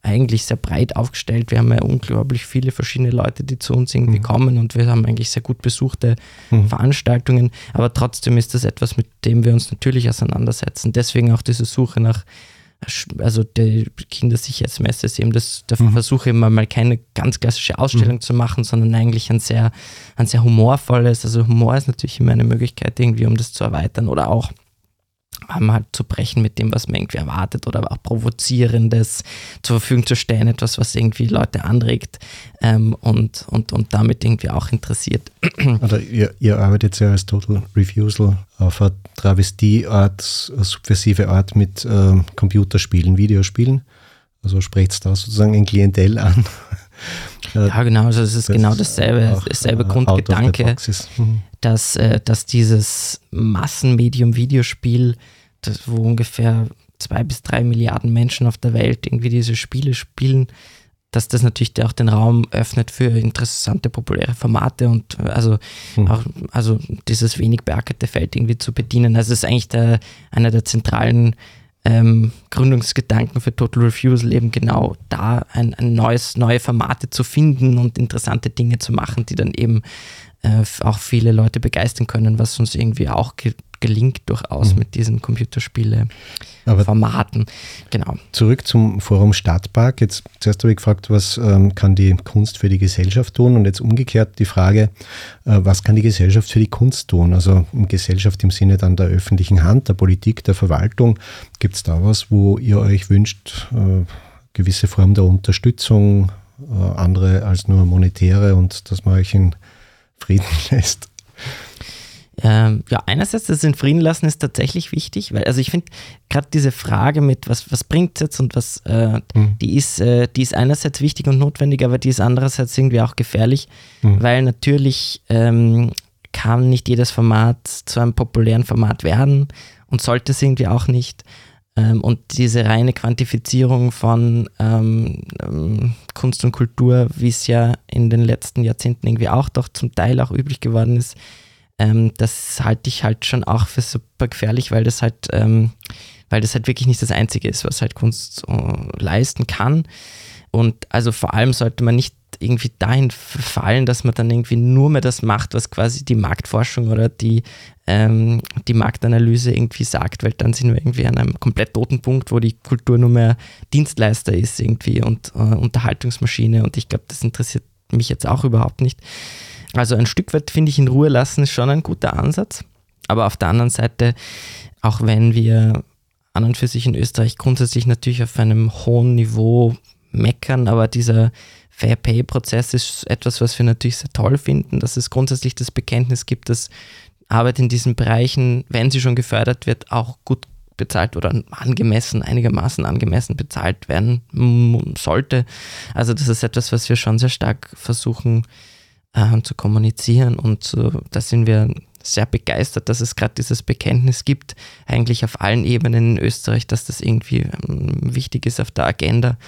eigentlich 0.04 0.44
sehr 0.44 0.56
breit 0.56 0.96
aufgestellt. 0.96 1.50
Wir 1.50 1.58
haben 1.58 1.72
ja 1.72 1.82
unglaublich 1.82 2.46
viele 2.46 2.70
verschiedene 2.70 3.10
Leute, 3.10 3.42
die 3.42 3.58
zu 3.58 3.74
uns 3.74 3.94
irgendwie 3.94 4.18
mhm. 4.18 4.24
kommen 4.24 4.58
und 4.58 4.74
wir 4.74 4.86
haben 4.86 5.04
eigentlich 5.06 5.30
sehr 5.30 5.42
gut 5.42 5.62
besuchte 5.62 6.16
mhm. 6.50 6.68
Veranstaltungen. 6.68 7.50
Aber 7.72 7.92
trotzdem 7.92 8.36
ist 8.36 8.54
das 8.54 8.64
etwas, 8.64 8.96
mit 8.96 9.06
dem 9.24 9.44
wir 9.44 9.52
uns 9.52 9.70
natürlich 9.70 10.08
auseinandersetzen. 10.08 10.92
Deswegen 10.92 11.32
auch 11.32 11.42
diese 11.42 11.64
Suche 11.64 12.00
nach 12.00 12.24
also 13.18 13.44
der 13.44 13.84
Kindersicherheitsmesse 14.10 15.06
ist 15.06 15.18
eben 15.18 15.32
das, 15.32 15.64
der 15.70 15.80
mhm. 15.80 15.92
Versuch 15.92 16.26
immer 16.26 16.50
mal 16.50 16.66
keine 16.66 16.98
ganz 17.14 17.40
klassische 17.40 17.78
Ausstellung 17.78 18.16
mhm. 18.16 18.20
zu 18.20 18.34
machen, 18.34 18.62
sondern 18.62 18.94
eigentlich 18.94 19.30
ein 19.30 19.40
sehr, 19.40 19.72
ein 20.16 20.26
sehr 20.26 20.44
humorvolles, 20.44 21.24
also 21.24 21.46
Humor 21.46 21.76
ist 21.76 21.86
natürlich 21.86 22.20
immer 22.20 22.32
eine 22.32 22.44
Möglichkeit 22.44 23.00
irgendwie, 23.00 23.24
um 23.24 23.38
das 23.38 23.54
zu 23.54 23.64
erweitern 23.64 24.08
oder 24.08 24.28
auch 24.28 24.52
haben 25.48 25.72
halt 25.72 25.87
zu 25.92 26.04
brechen 26.04 26.42
mit 26.42 26.59
dem, 26.59 26.72
was 26.72 26.88
man 26.88 26.96
irgendwie 26.96 27.18
erwartet 27.18 27.66
oder 27.66 27.90
auch 27.90 28.02
Provozierendes 28.02 29.22
zur 29.62 29.80
Verfügung 29.80 30.07
zu 30.07 30.16
stellen, 30.16 30.48
etwas, 30.48 30.78
was 30.78 30.94
irgendwie 30.94 31.26
Leute 31.26 31.64
anregt 31.64 32.18
ähm, 32.61 32.94
und, 33.00 33.46
und, 33.48 33.72
und 33.72 33.92
damit 33.92 34.24
irgendwie 34.24 34.50
auch 34.50 34.72
interessiert. 34.72 35.30
Oder 35.83 36.00
ihr, 36.00 36.35
ihr 36.40 36.59
arbeitet 36.59 36.98
ja 37.00 37.11
als 37.11 37.26
Total 37.26 37.62
Refusal 37.76 38.38
auf 38.59 38.80
eine 38.80 38.92
Travestie-Art, 39.16 40.20
subversive 40.20 41.28
Art 41.28 41.57
mit 41.57 41.87
ähm, 41.90 42.24
Computerspielen, 42.37 43.16
Videospielen. 43.16 43.83
Also 44.42 44.61
spricht 44.61 45.04
da 45.04 45.16
sozusagen 45.16 45.54
ein 45.54 45.64
Klientel 45.64 46.18
an. 46.18 46.44
Ja, 47.54 47.83
genau, 47.83 48.07
also 48.07 48.22
es 48.22 48.35
ist 48.35 48.48
das 48.48 48.57
genau 48.57 48.74
dasselbe, 48.74 49.40
dasselbe 49.46 49.85
Grundgedanke, 49.85 50.76
mhm. 51.16 51.42
dass, 51.61 51.96
äh, 51.96 52.20
dass 52.24 52.46
dieses 52.46 53.20
Massenmedium 53.30 54.35
Videospiel, 54.35 55.16
das, 55.61 55.87
wo 55.87 56.02
ungefähr 56.02 56.66
zwei 56.98 57.22
bis 57.22 57.42
drei 57.42 57.62
Milliarden 57.62 58.12
Menschen 58.12 58.46
auf 58.46 58.59
der 58.59 58.72
Welt 58.72 59.07
irgendwie 59.07 59.28
diese 59.28 59.57
Spiele 59.57 59.94
spielen, 59.94 60.48
dass 61.14 61.28
das 61.28 61.42
natürlich 61.42 61.72
auch 61.85 61.92
den 61.92 62.09
Raum 62.09 62.44
öffnet 62.50 62.90
für 62.90 63.04
interessante, 63.04 63.88
populäre 63.88 64.35
Formate 64.35 64.88
und 64.88 65.16
äh, 65.20 65.28
also 65.28 65.59
mhm. 65.96 66.09
auch 66.09 66.24
also 66.50 66.78
dieses 67.09 67.38
wenig 67.38 67.62
beackerte 67.64 68.07
Feld 68.07 68.35
irgendwie 68.35 68.59
zu 68.59 68.72
bedienen. 68.72 69.16
Also 69.16 69.33
es 69.33 69.40
ist 69.40 69.44
eigentlich 69.44 69.68
der, 69.68 70.00
einer 70.30 70.50
der 70.50 70.64
zentralen 70.64 71.37
ähm, 71.85 72.33
Gründungsgedanken 72.51 73.40
für 73.40 73.55
Total 73.55 73.85
Refusal 73.85 74.33
eben 74.33 74.51
genau 74.51 74.97
da 75.09 75.44
ein, 75.53 75.75
ein 75.75 75.94
neues, 75.94 76.37
neue 76.37 76.61
Formate 76.61 77.11
zu 77.11 77.25
finden 77.25 77.79
und 77.79 77.99
interessante 77.99 78.51
Dinge 78.51 78.79
zu 78.79 78.92
machen, 78.92 79.27
die 79.27 79.35
dann 79.35 79.53
eben 79.55 79.83
äh, 80.42 80.62
auch 80.81 80.99
viele 80.99 81.33
Leute 81.33 81.61
begeistern 81.61 82.07
können, 82.07 82.38
was 82.38 82.59
uns 82.59 82.75
irgendwie 82.75 83.09
auch 83.09 83.35
gelingt 83.80 84.22
durchaus 84.26 84.72
mhm. 84.72 84.80
mit 84.80 84.94
diesen 84.94 85.20
Computerspiele-Formaten. 85.20 87.46
Genau. 87.90 88.14
Zurück 88.32 88.66
zum 88.66 89.00
Forum 89.00 89.32
Stadtpark. 89.32 90.00
Jetzt 90.00 90.24
zuerst 90.40 90.62
habe 90.62 90.72
ich 90.72 90.76
gefragt, 90.76 91.10
was 91.10 91.38
ähm, 91.38 91.74
kann 91.74 91.94
die 91.94 92.14
Kunst 92.16 92.58
für 92.58 92.68
die 92.68 92.78
Gesellschaft 92.78 93.34
tun? 93.34 93.56
Und 93.56 93.64
jetzt 93.64 93.80
umgekehrt 93.80 94.38
die 94.38 94.44
Frage, 94.44 94.90
äh, 95.44 95.60
was 95.62 95.82
kann 95.82 95.96
die 95.96 96.02
Gesellschaft 96.02 96.50
für 96.50 96.60
die 96.60 96.68
Kunst 96.68 97.08
tun? 97.08 97.34
Also 97.34 97.66
Gesellschaft 97.72 98.42
im 98.44 98.50
Sinne 98.50 98.76
dann 98.76 98.96
der 98.96 99.06
öffentlichen 99.06 99.62
Hand, 99.62 99.88
der 99.88 99.94
Politik, 99.94 100.44
der 100.44 100.54
Verwaltung. 100.54 101.18
Gibt 101.58 101.76
es 101.76 101.82
da 101.82 102.02
was, 102.02 102.30
wo 102.30 102.58
ihr 102.58 102.78
euch 102.78 103.08
wünscht, 103.10 103.68
äh, 103.72 104.04
gewisse 104.52 104.87
Form 104.87 105.14
der 105.14 105.24
Unterstützung, 105.24 106.30
äh, 106.60 106.74
andere 106.96 107.44
als 107.44 107.68
nur 107.68 107.84
monetäre 107.84 108.54
und 108.54 108.90
dass 108.90 109.04
man 109.04 109.14
euch 109.14 109.34
in 109.34 109.54
Frieden 110.18 110.46
lässt? 110.70 111.08
Ähm, 112.42 112.83
ja, 112.90 113.03
einerseits 113.07 113.47
das 113.47 113.62
in 113.62 113.75
Frieden 113.75 114.01
lassen 114.01 114.27
ist 114.27 114.40
tatsächlich 114.40 114.92
wichtig, 114.92 115.33
weil 115.33 115.44
also 115.44 115.61
ich 115.61 115.70
finde 115.70 115.87
gerade 116.29 116.49
diese 116.53 116.73
Frage 116.73 117.20
mit 117.20 117.49
was, 117.49 117.70
was 117.70 117.85
bringt 117.85 118.16
es 118.16 118.20
jetzt 118.20 118.40
und 118.40 118.57
was, 118.57 118.79
äh, 118.87 119.20
mhm. 119.35 119.57
die, 119.61 119.77
ist, 119.77 120.01
äh, 120.01 120.27
die 120.35 120.42
ist 120.42 120.55
einerseits 120.55 121.01
wichtig 121.01 121.29
und 121.29 121.38
notwendig, 121.38 121.85
aber 121.85 121.99
die 121.99 122.09
ist 122.09 122.20
andererseits 122.20 122.77
irgendwie 122.77 123.01
auch 123.01 123.14
gefährlich, 123.14 123.68
mhm. 124.03 124.23
weil 124.23 124.42
natürlich 124.42 125.23
ähm, 125.29 125.92
kann 126.33 126.68
nicht 126.68 126.88
jedes 126.88 127.12
Format 127.12 127.66
zu 127.66 128.01
einem 128.01 128.14
populären 128.14 128.64
Format 128.64 129.05
werden 129.05 129.49
und 129.87 130.01
sollte 130.01 130.33
es 130.33 130.42
irgendwie 130.42 130.66
auch 130.66 130.88
nicht. 130.88 131.23
Ähm, 131.77 132.03
und 132.03 132.20
diese 132.37 132.64
reine 132.66 132.92
Quantifizierung 132.92 133.92
von 133.92 134.49
ähm, 134.59 135.23
ähm, 135.42 135.94
Kunst 136.14 136.44
und 136.44 136.53
Kultur, 136.53 137.09
wie 137.14 137.29
es 137.29 137.47
ja 137.47 137.75
in 137.87 138.11
den 138.11 138.23
letzten 138.23 138.62
Jahrzehnten 138.62 139.07
irgendwie 139.07 139.29
auch 139.29 139.49
doch 139.49 139.68
zum 139.68 139.94
Teil 139.94 140.20
auch 140.20 140.31
üblich 140.31 140.61
geworden 140.61 140.97
ist, 140.97 141.16
ähm, 141.78 142.12
das 142.16 142.60
halte 142.62 142.88
ich 142.88 143.04
halt 143.04 143.24
schon 143.24 143.44
auch 143.44 143.66
für 143.66 143.80
super 143.80 144.28
gefährlich, 144.28 144.70
weil 144.70 144.84
das 144.84 145.02
halt, 145.02 145.28
ähm, 145.32 145.72
weil 146.30 146.40
das 146.40 146.54
halt 146.54 146.66
wirklich 146.66 146.87
nicht 146.87 147.02
das 147.02 147.10
Einzige 147.10 147.48
ist, 147.48 147.64
was 147.64 147.82
halt 147.82 147.94
Kunst 147.94 148.44
äh, 148.48 149.02
leisten 149.02 149.46
kann. 149.46 149.84
Und 150.50 150.87
also 150.90 151.10
vor 151.10 151.34
allem 151.34 151.52
sollte 151.52 151.82
man 151.82 151.96
nicht 151.96 152.14
irgendwie 152.38 152.70
dahin 152.78 153.10
fallen, 153.10 153.87
dass 153.87 154.04
man 154.04 154.14
dann 154.14 154.30
irgendwie 154.30 154.56
nur 154.56 154.90
mehr 154.90 155.00
das 155.00 155.22
macht, 155.22 155.54
was 155.54 155.70
quasi 155.70 156.04
die 156.04 156.14
Marktforschung 156.14 156.90
oder 156.90 157.08
die, 157.08 157.42
ähm, 157.87 158.40
die 158.68 158.74
Marktanalyse 158.74 159.52
irgendwie 159.52 159.84
sagt, 159.84 160.22
weil 160.22 160.32
dann 160.32 160.52
sind 160.52 160.68
wir 160.68 160.78
irgendwie 160.78 161.06
an 161.06 161.18
einem 161.18 161.38
komplett 161.40 161.74
toten 161.74 162.00
Punkt, 162.02 162.30
wo 162.30 162.40
die 162.40 162.52
Kultur 162.52 162.98
nur 162.98 163.10
mehr 163.10 163.37
Dienstleister 163.72 164.32
ist 164.32 164.60
irgendwie 164.60 165.02
und 165.02 165.32
äh, 165.34 165.38
Unterhaltungsmaschine 165.38 166.62
und 166.62 166.76
ich 166.76 166.88
glaube, 166.88 167.04
das 167.08 167.22
interessiert 167.22 167.64
mich 167.92 168.08
jetzt 168.08 168.26
auch 168.26 168.44
überhaupt 168.44 168.80
nicht. 168.80 169.00
Also 169.74 169.96
ein 169.96 170.06
Stück 170.06 170.32
weit 170.32 170.50
finde 170.50 170.70
ich 170.70 170.78
in 170.78 170.88
Ruhe 170.88 171.08
lassen 171.08 171.42
ist 171.42 171.50
schon 171.50 171.70
ein 171.70 171.82
guter 171.82 172.18
Ansatz. 172.18 172.64
Aber 173.08 173.26
auf 173.26 173.37
der 173.37 173.48
anderen 173.48 173.70
Seite, 173.70 174.14
auch 174.80 175.02
wenn 175.02 175.34
wir 175.34 175.84
an 176.32 176.44
und 176.44 176.56
für 176.56 176.68
sich 176.68 176.87
in 176.87 176.94
Österreich 176.94 177.37
grundsätzlich 177.37 177.87
natürlich 177.87 178.22
auf 178.22 178.38
einem 178.38 178.72
hohen 178.72 179.14
Niveau 179.14 179.76
meckern, 180.10 180.68
aber 180.68 180.88
dieser 180.88 181.32
Fair 181.70 181.96
Pay-Prozess 181.96 182.72
ist 182.72 183.08
etwas, 183.10 183.40
was 183.40 183.58
wir 183.58 183.66
natürlich 183.66 183.96
sehr 183.96 184.12
toll 184.12 184.38
finden, 184.38 184.80
dass 184.80 184.96
es 184.96 185.10
grundsätzlich 185.10 185.54
das 185.54 185.70
Bekenntnis 185.70 186.24
gibt, 186.26 186.48
dass 186.48 186.70
Arbeit 187.28 187.58
in 187.58 187.68
diesen 187.68 187.94
Bereichen, 187.94 188.64
wenn 188.68 188.90
sie 188.90 189.00
schon 189.00 189.16
gefördert 189.16 189.66
wird, 189.66 189.90
auch 189.90 190.18
gut 190.24 190.46
bezahlt 190.76 191.16
oder 191.16 191.32
angemessen, 191.50 192.22
einigermaßen 192.22 192.84
angemessen 192.84 193.37
bezahlt 193.37 193.88
werden 193.88 194.22
sollte. 194.98 195.46
Also 195.94 196.14
das 196.14 196.28
ist 196.28 196.42
etwas, 196.42 196.72
was 196.72 196.88
wir 196.88 196.96
schon 196.96 197.18
sehr 197.18 197.28
stark 197.28 197.70
versuchen 197.74 198.44
äh, 198.44 198.73
zu 199.44 199.55
kommunizieren 199.55 200.37
und 200.37 200.64
zu, 200.64 201.00
da 201.11 201.20
sind 201.20 201.46
wir 201.46 201.72
sehr 202.03 202.27
begeistert, 202.27 202.88
dass 202.88 203.00
es 203.00 203.16
gerade 203.16 203.35
dieses 203.37 203.62
Bekenntnis 203.62 204.24
gibt, 204.24 204.55
eigentlich 204.87 205.24
auf 205.24 205.40
allen 205.40 205.64
Ebenen 205.64 206.16
in 206.16 206.18
Österreich, 206.18 206.66
dass 206.66 206.85
das 206.85 207.00
irgendwie 207.00 207.46
ähm, 207.68 207.92
wichtig 208.03 208.46
ist 208.46 208.61
auf 208.61 208.70
der 208.70 208.87
Agenda, 208.87 209.38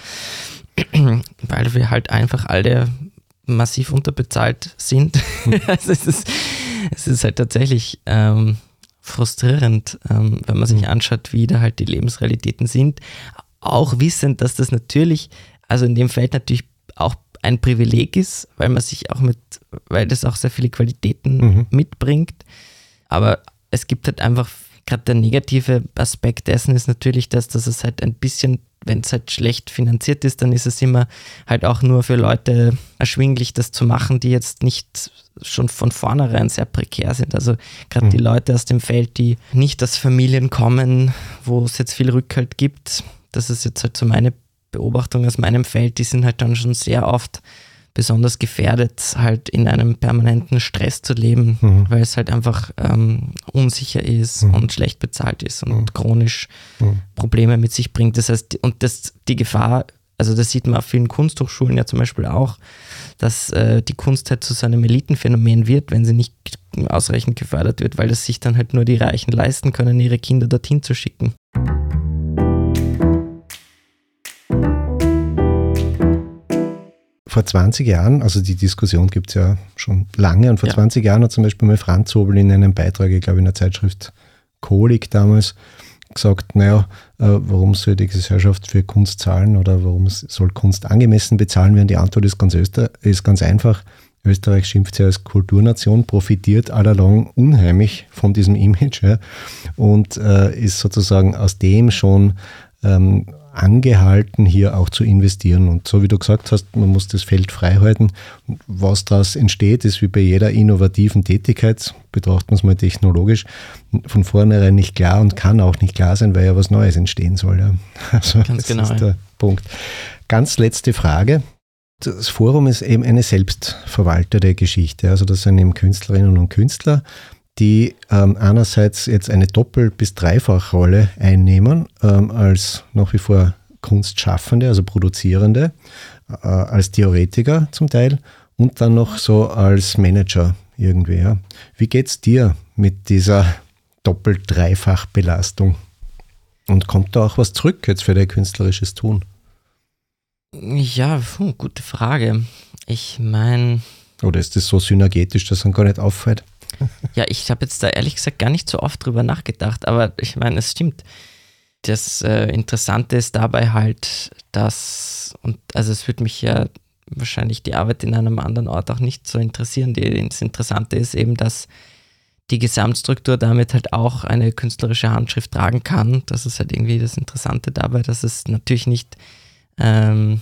weil 0.92 1.74
wir 1.74 1.90
halt 1.90 2.10
einfach 2.10 2.46
alle 2.46 2.88
massiv 3.44 3.92
unterbezahlt 3.92 4.74
sind. 4.76 5.20
also 5.66 5.92
es, 5.92 6.06
ist, 6.06 6.28
es 6.90 7.06
ist 7.06 7.24
halt 7.24 7.36
tatsächlich 7.36 8.00
ähm, 8.06 8.56
frustrierend, 9.00 9.98
ähm, 10.10 10.40
wenn 10.46 10.58
man 10.58 10.66
sich 10.66 10.88
anschaut, 10.88 11.32
wie 11.32 11.46
da 11.46 11.60
halt 11.60 11.78
die 11.78 11.84
Lebensrealitäten 11.84 12.66
sind. 12.66 13.00
Auch 13.60 14.00
wissend, 14.00 14.40
dass 14.40 14.54
das 14.54 14.72
natürlich, 14.72 15.30
also 15.68 15.84
in 15.84 15.94
dem 15.94 16.08
Feld 16.08 16.32
natürlich 16.32 16.64
auch 16.94 17.14
ein 17.46 17.60
Privileg 17.60 18.16
ist, 18.16 18.48
weil 18.56 18.68
man 18.68 18.82
sich 18.82 19.10
auch 19.10 19.20
mit, 19.20 19.38
weil 19.88 20.06
das 20.06 20.24
auch 20.24 20.36
sehr 20.36 20.50
viele 20.50 20.68
Qualitäten 20.68 21.36
mhm. 21.38 21.66
mitbringt. 21.70 22.44
Aber 23.08 23.40
es 23.70 23.86
gibt 23.86 24.06
halt 24.08 24.20
einfach, 24.20 24.50
gerade 24.84 25.04
der 25.04 25.14
negative 25.14 25.84
Aspekt 25.94 26.48
dessen 26.48 26.74
ist 26.74 26.88
natürlich 26.88 27.28
das, 27.28 27.48
dass 27.48 27.66
es 27.66 27.84
halt 27.84 28.02
ein 28.02 28.14
bisschen 28.14 28.58
wenn 28.84 29.00
es 29.00 29.12
halt 29.12 29.32
schlecht 29.32 29.68
finanziert 29.68 30.24
ist, 30.24 30.42
dann 30.42 30.52
ist 30.52 30.66
es 30.66 30.80
immer 30.80 31.08
halt 31.46 31.64
auch 31.64 31.82
nur 31.82 32.04
für 32.04 32.14
Leute 32.14 32.78
erschwinglich, 32.98 33.52
das 33.52 33.72
zu 33.72 33.84
machen, 33.84 34.20
die 34.20 34.30
jetzt 34.30 34.62
nicht 34.62 35.10
schon 35.42 35.68
von 35.68 35.90
vornherein 35.90 36.48
sehr 36.48 36.66
prekär 36.66 37.12
sind. 37.12 37.34
Also 37.34 37.56
gerade 37.90 38.06
mhm. 38.06 38.10
die 38.10 38.18
Leute 38.18 38.54
aus 38.54 38.64
dem 38.64 38.78
Feld, 38.78 39.18
die 39.18 39.38
nicht 39.52 39.82
aus 39.82 39.96
Familien 39.96 40.50
kommen, 40.50 41.12
wo 41.44 41.64
es 41.64 41.78
jetzt 41.78 41.94
viel 41.94 42.10
Rückhalt 42.10 42.56
gibt, 42.56 43.02
das 43.32 43.50
ist 43.50 43.64
jetzt 43.64 43.82
halt 43.82 43.96
so 43.96 44.06
meine 44.06 44.32
Beobachtung 44.76 45.26
aus 45.26 45.38
meinem 45.38 45.64
Feld, 45.64 45.98
die 45.98 46.04
sind 46.04 46.24
halt 46.24 46.40
dann 46.40 46.54
schon 46.54 46.74
sehr 46.74 47.08
oft 47.08 47.42
besonders 47.94 48.38
gefährdet, 48.38 49.14
halt 49.16 49.48
in 49.48 49.66
einem 49.66 49.96
permanenten 49.96 50.60
Stress 50.60 51.00
zu 51.00 51.14
leben, 51.14 51.58
mhm. 51.62 51.86
weil 51.88 52.02
es 52.02 52.18
halt 52.18 52.30
einfach 52.30 52.70
ähm, 52.76 53.32
unsicher 53.52 54.04
ist 54.04 54.42
mhm. 54.42 54.54
und 54.54 54.72
schlecht 54.72 54.98
bezahlt 54.98 55.42
ist 55.42 55.62
und 55.62 55.80
mhm. 55.80 55.86
chronisch 55.94 56.48
mhm. 56.78 57.00
Probleme 57.14 57.56
mit 57.56 57.72
sich 57.72 57.94
bringt. 57.94 58.18
Das 58.18 58.28
heißt, 58.28 58.58
und 58.60 58.82
das, 58.82 59.14
die 59.28 59.36
Gefahr, 59.36 59.86
also 60.18 60.34
das 60.34 60.50
sieht 60.50 60.66
man 60.66 60.76
auf 60.76 60.84
vielen 60.84 61.08
Kunsthochschulen 61.08 61.78
ja 61.78 61.86
zum 61.86 61.98
Beispiel 61.98 62.26
auch, 62.26 62.58
dass 63.16 63.48
äh, 63.50 63.80
die 63.80 63.94
Kunst 63.94 64.28
halt 64.28 64.44
zu 64.44 64.52
so 64.52 64.66
einem 64.66 64.84
Elitenphänomen 64.84 65.66
wird, 65.66 65.90
wenn 65.90 66.04
sie 66.04 66.12
nicht 66.12 66.34
ausreichend 66.88 67.38
gefördert 67.38 67.80
wird, 67.80 67.96
weil 67.96 68.08
das 68.08 68.26
sich 68.26 68.40
dann 68.40 68.58
halt 68.58 68.74
nur 68.74 68.84
die 68.84 68.96
Reichen 68.96 69.32
leisten 69.32 69.72
können, 69.72 69.98
ihre 70.00 70.18
Kinder 70.18 70.46
dorthin 70.46 70.82
zu 70.82 70.94
schicken. 70.94 71.32
Vor 77.36 77.44
20 77.44 77.86
Jahren, 77.86 78.22
also 78.22 78.40
die 78.40 78.54
Diskussion 78.54 79.08
gibt 79.08 79.28
es 79.28 79.34
ja 79.34 79.58
schon 79.76 80.06
lange, 80.16 80.48
und 80.48 80.58
vor 80.58 80.70
ja. 80.70 80.74
20 80.74 81.04
Jahren 81.04 81.22
hat 81.22 81.32
zum 81.32 81.44
Beispiel 81.44 81.68
mal 81.68 81.76
Franz 81.76 82.14
Hobel 82.14 82.38
in 82.38 82.50
einem 82.50 82.72
Beitrag, 82.72 83.10
ich 83.10 83.20
glaube 83.20 83.40
in 83.40 83.44
der 83.44 83.52
Zeitschrift 83.52 84.14
Kolik 84.60 85.10
damals, 85.10 85.54
gesagt, 86.14 86.56
naja, 86.56 86.88
äh, 87.18 87.26
warum 87.26 87.74
soll 87.74 87.94
die 87.94 88.06
Gesellschaft 88.06 88.70
für 88.70 88.82
Kunst 88.82 89.20
zahlen 89.20 89.58
oder 89.58 89.84
warum 89.84 90.08
soll 90.08 90.48
Kunst 90.48 90.90
angemessen 90.90 91.36
bezahlen 91.36 91.76
werden? 91.76 91.88
Die 91.88 91.98
Antwort 91.98 92.24
ist 92.24 92.38
ganz, 92.38 92.54
Öster 92.54 92.90
ist 93.02 93.22
ganz 93.22 93.42
einfach. 93.42 93.84
Österreich 94.24 94.66
schimpft 94.66 94.94
sich 94.94 95.04
als 95.04 95.22
Kulturnation, 95.22 96.06
profitiert 96.06 96.70
allalong 96.70 97.26
unheimlich 97.34 98.06
von 98.10 98.32
diesem 98.32 98.56
Image 98.56 99.02
ja, 99.02 99.18
und 99.76 100.16
äh, 100.16 100.58
ist 100.58 100.78
sozusagen 100.78 101.36
aus 101.36 101.58
dem 101.58 101.90
schon 101.90 102.32
ähm, 102.82 103.26
angehalten, 103.56 104.44
hier 104.46 104.76
auch 104.76 104.90
zu 104.90 105.04
investieren. 105.04 105.68
Und 105.68 105.88
so 105.88 106.02
wie 106.02 106.08
du 106.08 106.18
gesagt 106.18 106.52
hast, 106.52 106.76
man 106.76 106.88
muss 106.88 107.08
das 107.08 107.22
Feld 107.22 107.50
frei 107.50 107.76
halten. 107.76 108.12
Was 108.66 109.04
daraus 109.04 109.36
entsteht, 109.36 109.84
ist 109.84 110.02
wie 110.02 110.08
bei 110.08 110.20
jeder 110.20 110.50
innovativen 110.50 111.24
Tätigkeit, 111.24 111.94
betrachten 112.12 112.50
wir 112.50 112.56
es 112.56 112.62
mal 112.62 112.76
technologisch, 112.76 113.44
von 114.06 114.24
vornherein 114.24 114.74
nicht 114.74 114.94
klar 114.94 115.20
und 115.20 115.36
kann 115.36 115.60
auch 115.60 115.80
nicht 115.80 115.94
klar 115.94 116.16
sein, 116.16 116.34
weil 116.34 116.44
ja 116.44 116.56
was 116.56 116.70
Neues 116.70 116.96
entstehen 116.96 117.36
soll. 117.36 117.58
Ja. 117.58 117.74
Also 118.12 118.42
Ganz 118.42 118.62
das 118.62 118.66
genau. 118.68 118.82
ist 118.82 119.00
der 119.00 119.16
Punkt. 119.38 119.64
Ganz 120.28 120.58
letzte 120.58 120.92
Frage. 120.92 121.42
Das 122.00 122.28
Forum 122.28 122.66
ist 122.66 122.82
eben 122.82 123.04
eine 123.04 123.22
selbstverwaltete 123.22 124.54
Geschichte. 124.54 125.08
Also 125.08 125.24
das 125.24 125.42
sind 125.42 125.56
eben 125.58 125.72
Künstlerinnen 125.72 126.36
und 126.36 126.50
Künstler, 126.50 127.02
die 127.58 127.94
ähm, 128.10 128.36
einerseits 128.36 129.06
jetzt 129.06 129.30
eine 129.30 129.46
Doppel- 129.46 129.90
bis 129.90 130.14
Dreifachrolle 130.14 131.10
einnehmen, 131.18 131.86
ähm, 132.02 132.30
als 132.30 132.84
nach 132.92 133.12
wie 133.12 133.18
vor 133.18 133.54
Kunstschaffende, 133.80 134.68
also 134.68 134.82
Produzierende, 134.82 135.72
äh, 136.28 136.46
als 136.46 136.90
Theoretiker 136.90 137.68
zum 137.72 137.88
Teil 137.88 138.18
und 138.56 138.80
dann 138.80 138.94
noch 138.94 139.18
so 139.18 139.48
als 139.48 139.96
Manager 139.96 140.54
irgendwie. 140.76 141.18
Ja. 141.18 141.38
Wie 141.76 141.88
es 141.92 142.20
dir 142.20 142.56
mit 142.74 143.08
dieser 143.08 143.46
Doppel-Dreifach-Belastung? 144.02 145.76
Und 146.68 146.88
kommt 146.88 147.14
da 147.14 147.26
auch 147.26 147.38
was 147.38 147.52
zurück 147.52 147.86
jetzt 147.86 148.04
für 148.04 148.14
dein 148.14 148.28
künstlerisches 148.28 148.94
Tun? 148.94 149.24
Ja, 150.52 151.20
puh, 151.20 151.52
gute 151.52 151.82
Frage. 151.82 152.44
Ich 152.86 153.18
meine. 153.20 153.80
Oder 154.22 154.40
ist 154.40 154.56
das 154.56 154.66
so 154.66 154.78
synergetisch, 154.78 155.44
dass 155.44 155.64
man 155.64 155.72
gar 155.72 155.84
nicht 155.84 155.98
auffällt? 155.98 156.42
Ja, 157.14 157.24
ich 157.28 157.50
habe 157.50 157.64
jetzt 157.64 157.82
da 157.82 157.88
ehrlich 157.88 158.16
gesagt 158.16 158.38
gar 158.38 158.50
nicht 158.50 158.68
so 158.68 158.80
oft 158.80 159.04
drüber 159.04 159.22
nachgedacht, 159.22 159.88
aber 159.88 160.12
ich 160.20 160.36
meine, 160.36 160.58
es 160.58 160.70
stimmt. 160.70 161.02
Das 161.82 162.22
äh, 162.22 162.46
Interessante 162.46 163.16
ist 163.16 163.36
dabei 163.36 163.70
halt, 163.70 164.30
dass, 164.52 165.34
und 165.42 165.58
also 165.74 165.92
es 165.92 166.06
würde 166.08 166.24
mich 166.24 166.42
ja 166.42 166.66
wahrscheinlich 167.10 167.62
die 167.62 167.74
Arbeit 167.74 168.02
in 168.04 168.14
einem 168.14 168.38
anderen 168.38 168.68
Ort 168.68 168.90
auch 168.90 168.98
nicht 168.98 169.28
so 169.28 169.38
interessieren. 169.38 169.94
Die, 169.94 170.28
das 170.28 170.42
Interessante 170.42 170.96
ist 170.96 171.14
eben, 171.14 171.34
dass 171.34 171.68
die 172.50 172.58
Gesamtstruktur 172.58 173.36
damit 173.36 173.74
halt 173.74 173.92
auch 173.92 174.24
eine 174.24 174.52
künstlerische 174.52 175.10
Handschrift 175.10 175.52
tragen 175.52 175.82
kann. 175.82 176.22
Das 176.26 176.46
ist 176.46 176.58
halt 176.58 176.72
irgendwie 176.72 176.98
das 176.98 177.16
Interessante 177.16 177.72
dabei, 177.72 178.02
dass 178.02 178.22
es 178.22 178.46
natürlich 178.46 178.86
nicht, 178.86 179.16
ähm, 179.78 180.40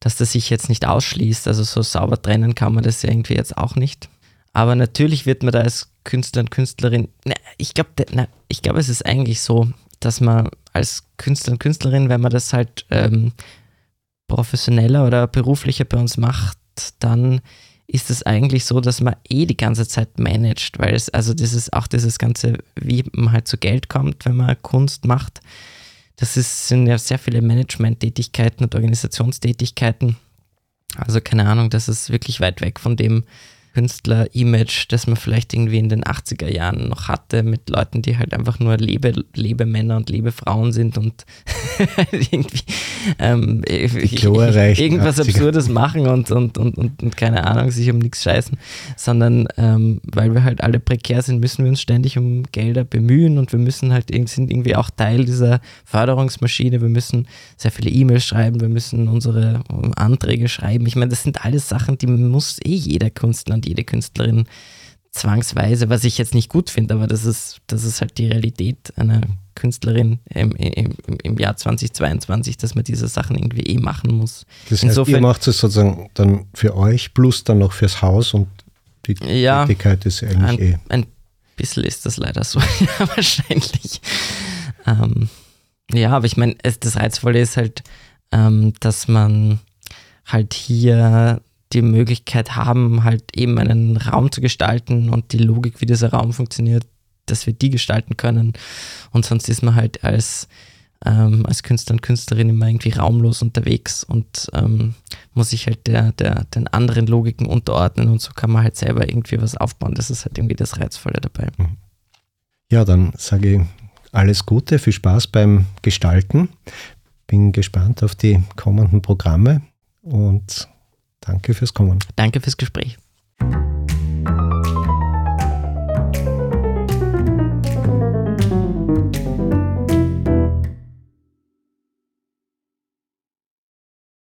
dass 0.00 0.16
das 0.16 0.32
sich 0.32 0.48
jetzt 0.48 0.68
nicht 0.68 0.86
ausschließt. 0.86 1.48
Also 1.48 1.64
so 1.64 1.82
sauber 1.82 2.20
trennen 2.20 2.54
kann 2.54 2.74
man 2.74 2.84
das 2.84 3.02
ja 3.02 3.10
irgendwie 3.10 3.34
jetzt 3.34 3.56
auch 3.56 3.76
nicht. 3.76 4.08
Aber 4.56 4.74
natürlich 4.74 5.26
wird 5.26 5.42
man 5.42 5.52
da 5.52 5.60
als 5.60 5.90
Künstler 6.04 6.40
und 6.40 6.50
Künstlerin, 6.50 7.08
na, 7.26 7.34
ich 7.58 7.74
glaube, 7.74 7.90
ich 8.48 8.62
glaube, 8.62 8.78
es 8.78 8.88
ist 8.88 9.04
eigentlich 9.04 9.42
so, 9.42 9.68
dass 10.00 10.22
man 10.22 10.48
als 10.72 11.04
Künstler 11.18 11.52
und 11.52 11.58
Künstlerin, 11.58 12.08
wenn 12.08 12.22
man 12.22 12.32
das 12.32 12.54
halt 12.54 12.86
ähm, 12.90 13.32
professioneller 14.28 15.06
oder 15.06 15.26
beruflicher 15.26 15.84
bei 15.84 15.98
uns 15.98 16.16
macht, 16.16 16.56
dann 17.00 17.42
ist 17.86 18.08
es 18.08 18.22
eigentlich 18.22 18.64
so, 18.64 18.80
dass 18.80 19.02
man 19.02 19.16
eh 19.28 19.44
die 19.44 19.58
ganze 19.58 19.86
Zeit 19.86 20.18
managt, 20.18 20.78
weil 20.78 20.94
es, 20.94 21.10
also 21.10 21.34
das 21.34 21.52
ist 21.52 21.74
auch 21.74 21.86
dieses 21.86 22.18
ganze, 22.18 22.54
wie 22.76 23.04
man 23.12 23.32
halt 23.32 23.48
zu 23.48 23.58
Geld 23.58 23.90
kommt, 23.90 24.24
wenn 24.24 24.36
man 24.36 24.56
Kunst 24.62 25.04
macht. 25.04 25.42
Das 26.16 26.38
ist, 26.38 26.68
sind 26.68 26.86
ja 26.86 26.96
sehr 26.96 27.18
viele 27.18 27.42
Management-Tätigkeiten 27.42 28.64
und 28.64 28.74
Organisationstätigkeiten. 28.74 30.16
Also 30.96 31.20
keine 31.20 31.46
Ahnung, 31.46 31.68
das 31.68 31.90
ist 31.90 32.08
wirklich 32.08 32.40
weit 32.40 32.62
weg 32.62 32.80
von 32.80 32.96
dem, 32.96 33.24
Künstler-Image, 33.76 34.86
das 34.88 35.06
man 35.06 35.16
vielleicht 35.16 35.52
irgendwie 35.52 35.76
in 35.76 35.90
den 35.90 36.02
80er 36.02 36.48
Jahren 36.50 36.88
noch 36.88 37.08
hatte, 37.08 37.42
mit 37.42 37.68
Leuten, 37.68 38.00
die 38.00 38.16
halt 38.16 38.32
einfach 38.32 38.58
nur 38.58 38.78
Lebe, 38.78 39.12
Lebemänner 39.34 39.98
und 39.98 40.08
Lebefrauen 40.08 40.72
sind 40.72 40.96
und 40.96 41.26
irgendwie 42.10 42.62
ähm, 43.18 43.62
irgendwas 43.66 45.18
80er. 45.20 45.28
Absurdes 45.28 45.68
machen 45.68 46.06
und, 46.06 46.30
und, 46.30 46.56
und, 46.56 46.78
und, 46.78 47.02
und, 47.02 47.16
keine 47.18 47.46
Ahnung, 47.46 47.70
sich 47.70 47.90
um 47.90 47.98
nichts 47.98 48.22
scheißen, 48.22 48.56
sondern 48.96 49.46
ähm, 49.58 50.00
weil 50.04 50.32
wir 50.32 50.42
halt 50.42 50.62
alle 50.62 50.80
prekär 50.80 51.20
sind, 51.20 51.40
müssen 51.40 51.62
wir 51.66 51.68
uns 51.68 51.82
ständig 51.82 52.16
um 52.16 52.44
Gelder 52.52 52.84
bemühen 52.84 53.36
und 53.36 53.52
wir 53.52 53.58
müssen 53.58 53.92
halt 53.92 54.06
sind 54.26 54.50
irgendwie 54.50 54.74
auch 54.74 54.88
Teil 54.88 55.26
dieser 55.26 55.60
Förderungsmaschine. 55.84 56.80
Wir 56.80 56.88
müssen 56.88 57.28
sehr 57.58 57.70
viele 57.70 57.90
E-Mails 57.90 58.24
schreiben, 58.24 58.58
wir 58.58 58.70
müssen 58.70 59.08
unsere 59.08 59.60
Anträge 59.96 60.48
schreiben. 60.48 60.86
Ich 60.86 60.96
meine, 60.96 61.10
das 61.10 61.24
sind 61.24 61.44
alles 61.44 61.68
Sachen, 61.68 61.98
die 61.98 62.06
muss 62.06 62.58
eh 62.64 62.74
jeder 62.74 63.10
Künstler 63.10 63.56
und 63.56 63.65
jede 63.66 63.84
Künstlerin 63.84 64.46
zwangsweise, 65.16 65.88
was 65.88 66.04
ich 66.04 66.18
jetzt 66.18 66.34
nicht 66.34 66.48
gut 66.48 66.70
finde, 66.70 66.94
aber 66.94 67.06
das 67.06 67.24
ist, 67.24 67.58
das 67.66 67.84
ist 67.84 68.00
halt 68.00 68.18
die 68.18 68.26
Realität 68.26 68.92
einer 68.96 69.22
Künstlerin 69.54 70.20
im, 70.28 70.52
im, 70.52 70.94
im, 71.22 71.38
Jahr 71.38 71.56
2022, 71.56 72.58
dass 72.58 72.74
man 72.74 72.84
diese 72.84 73.08
Sachen 73.08 73.36
irgendwie 73.36 73.62
eh 73.62 73.78
machen 73.78 74.14
muss. 74.14 74.44
Das 74.64 74.78
heißt, 74.78 74.84
Insofern, 74.84 75.14
ihr 75.14 75.20
macht 75.22 75.48
es 75.48 75.58
sozusagen 75.58 76.10
dann 76.14 76.46
für 76.54 76.76
euch 76.76 77.14
plus 77.14 77.42
dann 77.44 77.58
noch 77.58 77.72
fürs 77.72 78.02
Haus 78.02 78.34
und 78.34 78.48
die 79.06 79.16
ja, 79.24 79.64
Tätigkeit 79.64 80.04
ist 80.04 80.22
eigentlich 80.22 80.42
ein, 80.42 80.58
eh. 80.58 80.78
Ein 80.88 81.06
bisschen 81.56 81.84
ist 81.84 82.04
das 82.06 82.18
leider 82.18 82.44
so, 82.44 82.60
ja, 82.80 83.08
wahrscheinlich. 83.16 84.00
Ähm, 84.86 85.28
ja, 85.92 86.10
aber 86.10 86.26
ich 86.26 86.36
meine, 86.36 86.56
das 86.80 86.96
Reizvolle 86.96 87.40
ist 87.40 87.56
halt, 87.56 87.82
ähm, 88.32 88.74
dass 88.80 89.08
man 89.08 89.60
halt 90.26 90.54
hier 90.54 91.40
die 91.76 91.82
Möglichkeit 91.82 92.56
haben, 92.56 93.04
halt 93.04 93.36
eben 93.36 93.58
einen 93.58 93.96
Raum 93.98 94.32
zu 94.32 94.40
gestalten 94.40 95.10
und 95.10 95.32
die 95.32 95.38
Logik, 95.38 95.80
wie 95.80 95.86
dieser 95.86 96.10
Raum 96.10 96.32
funktioniert, 96.32 96.86
dass 97.26 97.46
wir 97.46 97.52
die 97.52 97.70
gestalten 97.70 98.16
können. 98.16 98.54
Und 99.12 99.26
sonst 99.26 99.48
ist 99.48 99.62
man 99.62 99.74
halt 99.74 100.02
als, 100.02 100.48
ähm, 101.04 101.44
als 101.44 101.62
Künstler 101.62 101.94
und 101.94 102.02
Künstlerin 102.02 102.48
immer 102.48 102.66
irgendwie 102.66 102.90
raumlos 102.90 103.42
unterwegs 103.42 104.04
und 104.04 104.48
ähm, 104.54 104.94
muss 105.34 105.50
sich 105.50 105.66
halt 105.66 105.86
der, 105.86 106.12
der, 106.12 106.44
den 106.44 106.66
anderen 106.68 107.06
Logiken 107.06 107.46
unterordnen 107.46 108.08
und 108.08 108.22
so 108.22 108.32
kann 108.32 108.50
man 108.50 108.62
halt 108.62 108.76
selber 108.76 109.06
irgendwie 109.06 109.40
was 109.40 109.56
aufbauen. 109.56 109.94
Das 109.94 110.10
ist 110.10 110.24
halt 110.24 110.38
irgendwie 110.38 110.56
das 110.56 110.78
Reizvolle 110.78 111.20
dabei. 111.20 111.48
Mhm. 111.58 111.76
Ja, 112.72 112.84
dann 112.84 113.12
sage 113.16 113.54
ich 113.54 113.60
alles 114.12 114.46
Gute, 114.46 114.78
viel 114.78 114.94
Spaß 114.94 115.26
beim 115.26 115.66
Gestalten. 115.82 116.48
Bin 117.26 117.52
gespannt 117.52 118.02
auf 118.02 118.14
die 118.14 118.42
kommenden 118.56 119.02
Programme 119.02 119.60
und 120.02 120.68
Danke 121.26 121.54
fürs 121.54 121.74
Kommen. 121.74 121.98
Danke 122.14 122.40
fürs 122.40 122.56
Gespräch. 122.56 122.98